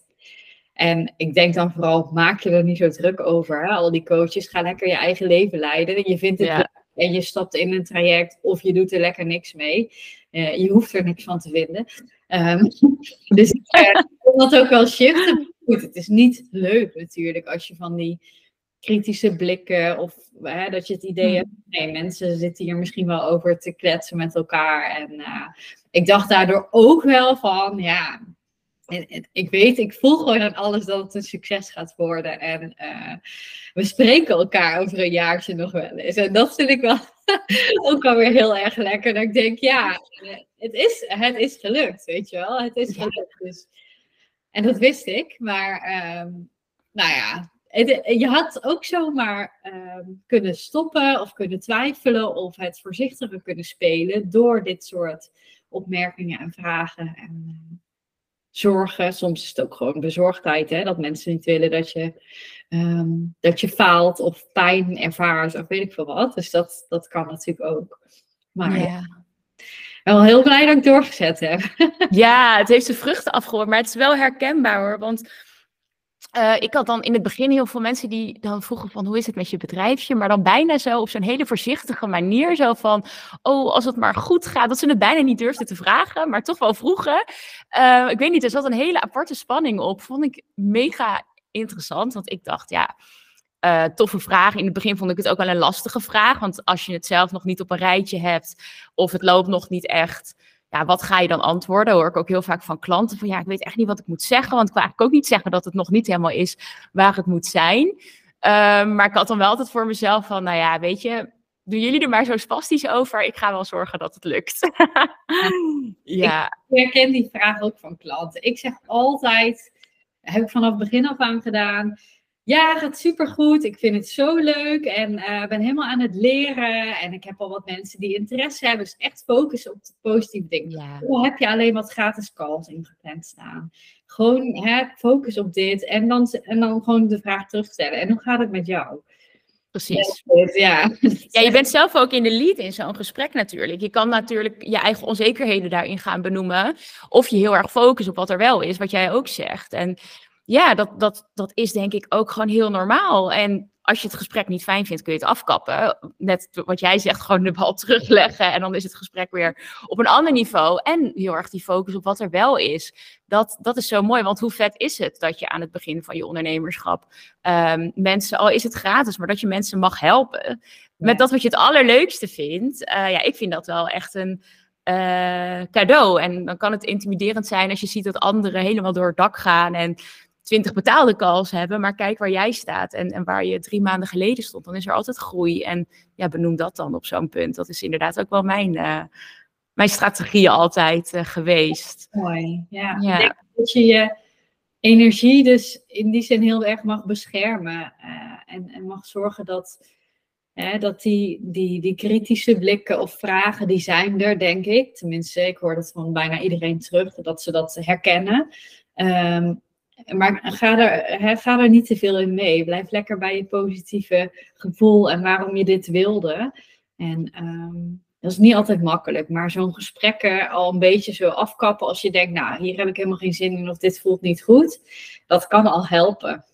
En 0.72 1.14
ik 1.16 1.34
denk 1.34 1.54
dan 1.54 1.72
vooral, 1.72 2.10
maak 2.12 2.40
je 2.40 2.50
er 2.50 2.64
niet 2.64 2.76
zo 2.76 2.88
druk 2.88 3.20
over. 3.20 3.66
Hè? 3.66 3.74
Al 3.74 3.90
die 3.90 4.04
coaches, 4.04 4.48
ga 4.48 4.62
lekker 4.62 4.88
je 4.88 4.96
eigen 4.96 5.26
leven 5.26 5.58
leiden. 5.58 6.10
Je 6.10 6.18
vindt 6.18 6.38
het 6.38 6.48
ja 6.48 6.70
en 6.96 7.12
je 7.12 7.20
stapt 7.20 7.54
in 7.54 7.72
een 7.72 7.84
traject 7.84 8.38
of 8.42 8.62
je 8.62 8.72
doet 8.72 8.92
er 8.92 9.00
lekker 9.00 9.26
niks 9.26 9.54
mee. 9.54 9.90
Uh, 10.30 10.56
je 10.56 10.70
hoeft 10.70 10.94
er 10.94 11.04
niks 11.04 11.24
van 11.24 11.38
te 11.38 11.50
vinden. 11.50 11.86
Um, 12.28 12.68
dus 13.38 13.50
ik 13.50 13.62
dat 14.36 14.56
ook 14.56 14.68
wel 14.68 14.86
shiften. 14.86 15.54
Goed, 15.64 15.82
het 15.82 15.96
is 15.96 16.08
niet 16.08 16.48
leuk 16.50 16.94
natuurlijk 16.94 17.46
als 17.46 17.66
je 17.66 17.74
van 17.76 17.96
die 17.96 18.18
kritische 18.80 19.36
blikken 19.36 19.98
of 19.98 20.14
dat 20.70 20.86
je 20.86 20.94
het 20.94 21.02
idee 21.02 21.34
hebt, 21.34 21.48
nee, 21.66 21.92
mensen 21.92 22.36
zitten 22.36 22.64
hier 22.64 22.76
misschien 22.76 23.06
wel 23.06 23.22
over 23.22 23.58
te 23.58 23.72
kletsen 23.72 24.16
met 24.16 24.34
elkaar. 24.34 24.96
En 24.96 25.12
uh, 25.12 25.48
ik 25.90 26.06
dacht 26.06 26.28
daardoor 26.28 26.68
ook 26.70 27.02
wel 27.02 27.36
van, 27.36 27.78
ja, 27.78 28.20
en, 28.86 29.06
en, 29.08 29.28
ik 29.32 29.50
weet, 29.50 29.78
ik 29.78 29.94
voel 29.94 30.16
gewoon 30.16 30.40
aan 30.40 30.54
alles 30.54 30.84
dat 30.84 31.04
het 31.04 31.14
een 31.14 31.22
succes 31.22 31.70
gaat 31.70 31.94
worden. 31.96 32.40
En 32.40 32.74
uh, 32.82 33.14
we 33.74 33.84
spreken 33.84 34.34
elkaar 34.34 34.80
over 34.80 34.98
een 34.98 35.10
jaartje 35.10 35.54
nog 35.54 35.72
wel 35.72 35.82
eens. 35.82 36.16
En 36.16 36.32
dat 36.32 36.54
vind 36.54 36.70
ik 36.70 36.80
wel 36.80 36.98
ook 37.92 38.04
alweer 38.04 38.32
heel 38.32 38.56
erg 38.56 38.76
lekker. 38.76 39.14
Dat 39.14 39.22
ik 39.22 39.32
denk, 39.32 39.58
ja, 39.58 40.00
het, 40.56 40.72
is, 40.72 41.04
het 41.06 41.36
is 41.36 41.56
gelukt, 41.56 42.04
weet 42.04 42.30
je 42.30 42.36
wel. 42.36 42.60
Het 42.60 42.76
is 42.76 42.94
gelukt. 42.96 43.36
Dus, 43.38 43.66
en 44.50 44.62
dat 44.62 44.78
wist 44.78 45.06
ik, 45.06 45.34
maar 45.38 45.80
ehm, 45.80 46.32
nou 46.92 47.10
ja, 47.10 47.50
je 48.04 48.26
had 48.26 48.64
ook 48.64 48.84
zomaar 48.84 49.58
ehm, 49.62 50.04
kunnen 50.26 50.54
stoppen 50.54 51.20
of 51.20 51.32
kunnen 51.32 51.60
twijfelen 51.60 52.34
of 52.34 52.56
het 52.56 52.80
voorzichtiger 52.80 53.42
kunnen 53.42 53.64
spelen 53.64 54.30
door 54.30 54.64
dit 54.64 54.84
soort 54.84 55.30
opmerkingen 55.68 56.38
en 56.38 56.52
vragen 56.52 57.14
en 57.16 57.44
uh, 57.46 57.76
zorgen. 58.58 59.12
Soms 59.12 59.42
is 59.42 59.48
het 59.48 59.60
ook 59.60 59.74
gewoon 59.74 60.00
bezorgdheid, 60.00 60.70
hè? 60.70 60.84
dat 60.84 60.98
mensen 60.98 61.32
niet 61.32 61.44
willen 61.44 61.70
dat 61.70 61.92
je, 61.92 62.12
ehm, 62.68 63.08
dat 63.40 63.60
je 63.60 63.68
faalt 63.68 64.20
of 64.20 64.52
pijn 64.52 64.98
ervaart 64.98 65.54
of 65.54 65.64
weet 65.68 65.82
ik 65.82 65.92
veel 65.92 66.04
wat. 66.04 66.34
Dus 66.34 66.50
dat, 66.50 66.86
dat 66.88 67.08
kan 67.08 67.26
natuurlijk 67.26 67.70
ook. 67.70 67.98
Maar 68.52 68.78
ja. 68.78 69.08
wel 70.04 70.22
heel 70.22 70.42
blij 70.42 70.66
dat 70.66 70.76
ik 70.76 70.82
doorgezet 70.82 71.40
heb. 71.40 71.60
Ja, 72.10 72.58
het 72.58 72.68
heeft 72.68 72.86
de 72.86 72.94
vruchten 72.94 73.32
afgehoord, 73.32 73.68
maar 73.68 73.78
het 73.78 73.86
is 73.86 73.94
wel 73.94 74.16
herkenbaar 74.16 74.80
hoor. 74.80 74.98
Want 74.98 75.30
uh, 76.36 76.54
ik 76.58 76.74
had 76.74 76.86
dan 76.86 77.02
in 77.02 77.12
het 77.12 77.22
begin 77.22 77.50
heel 77.50 77.66
veel 77.66 77.80
mensen 77.80 78.08
die 78.08 78.38
dan 78.40 78.62
vroegen 78.62 78.90
van 78.90 79.06
hoe 79.06 79.18
is 79.18 79.26
het 79.26 79.34
met 79.34 79.50
je 79.50 79.56
bedrijfje, 79.56 80.14
maar 80.14 80.28
dan 80.28 80.42
bijna 80.42 80.78
zo 80.78 81.00
op 81.00 81.08
zo'n 81.08 81.22
hele 81.22 81.46
voorzichtige 81.46 82.06
manier, 82.06 82.56
zo 82.56 82.74
van 82.74 83.04
oh 83.42 83.72
als 83.74 83.84
het 83.84 83.96
maar 83.96 84.14
goed 84.14 84.46
gaat, 84.46 84.68
dat 84.68 84.78
ze 84.78 84.88
het 84.88 84.98
bijna 84.98 85.20
niet 85.20 85.38
durfden 85.38 85.66
te 85.66 85.76
vragen, 85.76 86.30
maar 86.30 86.42
toch 86.42 86.58
wel 86.58 86.74
vroegen. 86.74 87.24
Uh, 87.78 88.06
ik 88.10 88.18
weet 88.18 88.30
niet, 88.30 88.44
er 88.44 88.50
zat 88.50 88.64
een 88.64 88.72
hele 88.72 89.00
aparte 89.00 89.34
spanning 89.34 89.80
op, 89.80 90.02
vond 90.02 90.24
ik 90.24 90.42
mega 90.54 91.22
interessant, 91.50 92.14
want 92.14 92.32
ik 92.32 92.44
dacht 92.44 92.70
ja, 92.70 92.96
uh, 93.60 93.84
toffe 93.84 94.18
vraag. 94.18 94.54
In 94.54 94.64
het 94.64 94.72
begin 94.72 94.96
vond 94.96 95.10
ik 95.10 95.16
het 95.16 95.28
ook 95.28 95.36
wel 95.36 95.48
een 95.48 95.56
lastige 95.56 96.00
vraag, 96.00 96.38
want 96.38 96.64
als 96.64 96.86
je 96.86 96.92
het 96.92 97.06
zelf 97.06 97.32
nog 97.32 97.44
niet 97.44 97.60
op 97.60 97.70
een 97.70 97.78
rijtje 97.78 98.20
hebt 98.20 98.54
of 98.94 99.12
het 99.12 99.22
loopt 99.22 99.48
nog 99.48 99.68
niet 99.68 99.86
echt 99.86 100.34
ja, 100.68 100.84
wat 100.84 101.02
ga 101.02 101.20
je 101.20 101.28
dan 101.28 101.40
antwoorden? 101.40 101.94
Hoor 101.94 102.06
ik 102.06 102.16
ook 102.16 102.28
heel 102.28 102.42
vaak 102.42 102.62
van 102.62 102.78
klanten 102.78 103.18
van 103.18 103.28
ja, 103.28 103.38
ik 103.38 103.46
weet 103.46 103.64
echt 103.64 103.76
niet 103.76 103.86
wat 103.86 103.98
ik 103.98 104.06
moet 104.06 104.22
zeggen, 104.22 104.56
want 104.56 104.68
ik 104.68 104.74
wil 104.74 104.82
eigenlijk 104.82 105.10
ook 105.10 105.16
niet 105.16 105.26
zeggen 105.26 105.50
dat 105.50 105.64
het 105.64 105.74
nog 105.74 105.90
niet 105.90 106.06
helemaal 106.06 106.30
is 106.30 106.58
waar 106.92 107.16
het 107.16 107.26
moet 107.26 107.46
zijn. 107.46 108.00
Ehm, 108.38 108.94
maar 108.94 109.06
ik 109.06 109.14
had 109.14 109.28
dan 109.28 109.38
wel 109.38 109.48
altijd 109.48 109.70
voor 109.70 109.86
mezelf 109.86 110.26
van, 110.26 110.42
nou 110.42 110.56
ja, 110.56 110.80
weet 110.80 111.02
je, 111.02 111.30
doen 111.64 111.80
jullie 111.80 112.00
er 112.00 112.08
maar 112.08 112.24
zo 112.24 112.36
spastisch 112.36 112.88
over. 112.88 113.24
Ik 113.24 113.36
ga 113.36 113.50
wel 113.50 113.64
zorgen 113.64 113.98
dat 113.98 114.14
het 114.14 114.24
lukt. 114.24 114.58
ja. 116.02 116.44
Ik 116.68 116.82
herken 116.82 117.12
die 117.12 117.28
vraag 117.32 117.60
ook 117.60 117.78
van 117.78 117.96
klanten. 117.96 118.42
Ik 118.42 118.58
zeg 118.58 118.72
altijd, 118.86 119.72
heb 120.20 120.42
ik 120.42 120.50
vanaf 120.50 120.76
begin 120.76 121.08
af 121.08 121.18
aan 121.18 121.42
gedaan. 121.42 121.98
Ja, 122.46 122.78
gaat 122.78 122.98
supergoed. 122.98 123.64
Ik 123.64 123.78
vind 123.78 123.94
het 123.94 124.08
zo 124.08 124.36
leuk 124.36 124.84
en 124.84 125.12
uh, 125.12 125.46
ben 125.46 125.60
helemaal 125.60 125.88
aan 125.88 126.00
het 126.00 126.14
leren. 126.14 126.96
En 126.96 127.12
ik 127.12 127.24
heb 127.24 127.40
al 127.40 127.48
wat 127.48 127.66
mensen 127.66 128.00
die 128.00 128.14
interesse 128.14 128.66
hebben. 128.66 128.84
Dus 128.84 128.94
echt 128.98 129.22
focussen 129.26 129.72
op 129.72 129.84
de 129.84 129.92
positieve 130.00 130.48
dingen. 130.48 130.70
Ja. 130.70 130.98
Hoe 130.98 131.24
heb 131.24 131.38
je 131.38 131.48
alleen 131.48 131.74
wat 131.74 131.92
gratis 131.92 132.32
calls 132.32 132.68
ingepland 132.68 133.26
staan? 133.26 133.70
Gewoon 134.06 134.64
hè, 134.64 134.84
focus 134.96 135.38
op 135.38 135.52
dit 135.52 135.84
en 135.84 136.08
dan, 136.08 136.28
en 136.42 136.60
dan 136.60 136.82
gewoon 136.82 137.08
de 137.08 137.20
vraag 137.20 137.48
terugstellen. 137.48 138.00
En 138.00 138.08
hoe 138.08 138.20
gaat 138.20 138.38
het 138.38 138.50
met 138.50 138.66
jou? 138.66 139.00
Precies. 139.70 140.22
Ja, 140.54 140.90
ja, 141.30 141.40
je 141.40 141.50
bent 141.50 141.68
zelf 141.68 141.94
ook 141.94 142.12
in 142.12 142.22
de 142.22 142.32
lead 142.32 142.56
in 142.56 142.72
zo'n 142.72 142.96
gesprek 142.96 143.32
natuurlijk. 143.32 143.80
Je 143.80 143.88
kan 143.88 144.08
natuurlijk 144.08 144.62
je 144.62 144.78
eigen 144.78 145.06
onzekerheden 145.06 145.70
daarin 145.70 145.98
gaan 145.98 146.22
benoemen. 146.22 146.76
Of 147.08 147.28
je 147.28 147.36
heel 147.36 147.56
erg 147.56 147.70
focussen 147.70 148.12
op 148.12 148.18
wat 148.18 148.30
er 148.30 148.38
wel 148.38 148.60
is, 148.60 148.76
wat 148.76 148.90
jij 148.90 149.12
ook 149.12 149.28
zegt. 149.28 149.72
En 149.72 149.98
ja, 150.46 150.74
dat, 150.74 151.00
dat, 151.00 151.30
dat 151.34 151.50
is 151.54 151.72
denk 151.72 151.92
ik 151.92 152.06
ook 152.08 152.30
gewoon 152.30 152.48
heel 152.48 152.70
normaal. 152.70 153.32
En 153.32 153.70
als 153.82 154.00
je 154.00 154.06
het 154.06 154.16
gesprek 154.16 154.48
niet 154.48 154.62
fijn 154.62 154.86
vindt, 154.86 155.02
kun 155.02 155.12
je 155.12 155.18
het 155.18 155.28
afkappen. 155.28 155.98
Net 156.18 156.48
wat 156.52 156.80
jij 156.80 156.98
zegt, 156.98 157.20
gewoon 157.20 157.42
de 157.42 157.52
bal 157.52 157.74
terugleggen. 157.84 158.52
En 158.52 158.60
dan 158.60 158.74
is 158.74 158.82
het 158.82 158.94
gesprek 158.94 159.30
weer 159.30 159.80
op 159.86 159.98
een 159.98 160.06
ander 160.06 160.32
niveau. 160.32 160.80
En 160.82 161.12
heel 161.14 161.36
erg 161.36 161.50
die 161.50 161.62
focus 161.62 161.94
op 161.94 162.04
wat 162.04 162.20
er 162.20 162.30
wel 162.30 162.56
is. 162.56 162.94
Dat, 163.26 163.58
dat 163.60 163.76
is 163.76 163.88
zo 163.88 164.02
mooi. 164.02 164.22
Want 164.22 164.40
hoe 164.40 164.50
vet 164.50 164.74
is 164.76 164.98
het 164.98 165.16
dat 165.18 165.38
je 165.38 165.48
aan 165.48 165.60
het 165.60 165.70
begin 165.70 166.02
van 166.02 166.16
je 166.16 166.26
ondernemerschap 166.26 167.06
um, 167.42 167.92
mensen, 167.94 168.38
al 168.38 168.50
is 168.50 168.62
het 168.62 168.74
gratis, 168.74 169.16
maar 169.16 169.26
dat 169.26 169.40
je 169.40 169.46
mensen 169.46 169.78
mag 169.78 170.00
helpen. 170.00 170.62
Met 170.96 171.18
dat 171.18 171.30
wat 171.30 171.42
je 171.42 171.48
het 171.48 171.58
allerleukste 171.58 172.28
vindt. 172.28 172.88
Uh, 172.88 173.10
ja, 173.10 173.22
ik 173.22 173.36
vind 173.36 173.52
dat 173.52 173.66
wel 173.66 173.88
echt 173.88 174.14
een. 174.14 174.42
Uh, 174.88 175.62
cadeau. 175.70 176.20
En 176.20 176.44
dan 176.44 176.56
kan 176.56 176.72
het 176.72 176.84
intimiderend 176.84 177.46
zijn 177.46 177.70
als 177.70 177.80
je 177.80 177.86
ziet 177.86 178.04
dat 178.04 178.18
anderen 178.18 178.62
helemaal 178.62 178.92
door 178.92 179.06
het 179.06 179.16
dak 179.16 179.36
gaan 179.36 179.74
en 179.74 179.96
twintig 180.46 180.72
betaalde 180.72 181.16
calls 181.16 181.50
hebben, 181.50 181.80
maar 181.80 181.94
kijk 181.94 182.18
waar 182.18 182.30
jij 182.30 182.52
staat 182.52 182.94
en, 182.94 183.10
en 183.10 183.24
waar 183.24 183.44
je 183.44 183.58
drie 183.58 183.80
maanden 183.80 184.08
geleden 184.08 184.44
stond. 184.44 184.64
Dan 184.64 184.74
is 184.74 184.86
er 184.86 184.92
altijd 184.92 185.16
groei. 185.16 185.62
En 185.62 185.88
ja, 186.14 186.28
benoem 186.28 186.56
dat 186.56 186.76
dan 186.76 186.94
op 186.94 187.06
zo'n 187.06 187.28
punt. 187.28 187.54
Dat 187.54 187.68
is 187.68 187.82
inderdaad 187.82 188.20
ook 188.20 188.30
wel 188.30 188.42
mijn, 188.42 188.74
uh, 188.74 189.02
mijn 189.72 189.88
strategie 189.88 190.50
altijd 190.50 191.12
uh, 191.14 191.24
geweest. 191.24 192.08
Mooi, 192.10 192.66
ja. 192.70 192.98
ja. 193.00 193.14
Ik 193.14 193.18
denk 193.18 193.34
dat 193.54 193.72
je 193.72 193.84
je 193.84 194.16
energie 194.80 195.44
dus 195.44 195.84
in 195.86 196.10
die 196.10 196.22
zin 196.22 196.42
heel 196.42 196.64
erg 196.64 196.82
mag 196.82 197.04
beschermen. 197.04 197.92
Uh, 198.04 198.54
en, 198.54 198.68
en 198.68 198.86
mag 198.86 199.06
zorgen 199.06 199.44
dat, 199.44 199.88
dat 200.78 201.02
die, 201.02 201.38
die, 201.42 201.80
die 201.80 201.94
kritische 201.94 202.58
blikken 202.58 203.00
of 203.00 203.18
vragen, 203.18 203.68
die 203.68 203.80
zijn 203.80 204.20
er, 204.20 204.38
denk 204.38 204.64
ik. 204.64 204.96
Tenminste, 204.96 205.46
ik 205.46 205.58
hoor 205.58 205.74
dat 205.74 205.92
van 205.92 206.12
bijna 206.12 206.40
iedereen 206.40 206.78
terug, 206.78 207.14
dat 207.14 207.42
ze 207.42 207.52
dat 207.52 207.78
herkennen. 207.80 208.48
Um, 208.94 209.64
maar 210.04 210.40
ga 210.42 210.78
er, 210.78 211.38
ga 211.38 211.60
er 211.60 211.68
niet 211.68 211.86
te 211.86 211.96
veel 211.96 212.18
in 212.18 212.34
mee. 212.34 212.64
Blijf 212.64 212.90
lekker 212.90 213.18
bij 213.18 213.36
je 213.36 213.44
positieve 213.44 214.30
gevoel 214.54 215.10
en 215.10 215.22
waarom 215.22 215.56
je 215.56 215.64
dit 215.64 215.86
wilde. 215.86 216.60
En 216.96 217.32
um, 217.42 218.04
dat 218.20 218.30
is 218.30 218.38
niet 218.38 218.54
altijd 218.54 218.82
makkelijk, 218.82 219.28
maar 219.28 219.50
zo'n 219.50 219.74
gesprekken 219.74 220.48
al 220.48 220.72
een 220.72 220.78
beetje 220.78 221.12
zo 221.12 221.28
afkappen 221.28 221.86
als 221.86 222.02
je 222.02 222.10
denkt, 222.10 222.32
nou, 222.32 222.62
hier 222.62 222.78
heb 222.78 222.88
ik 222.88 222.96
helemaal 222.96 223.18
geen 223.18 223.32
zin 223.32 223.52
in 223.52 223.70
of 223.70 223.78
dit 223.78 224.00
voelt 224.00 224.20
niet 224.20 224.42
goed. 224.42 224.80
Dat 225.26 225.46
kan 225.46 225.66
al 225.66 225.86
helpen. 225.86 226.44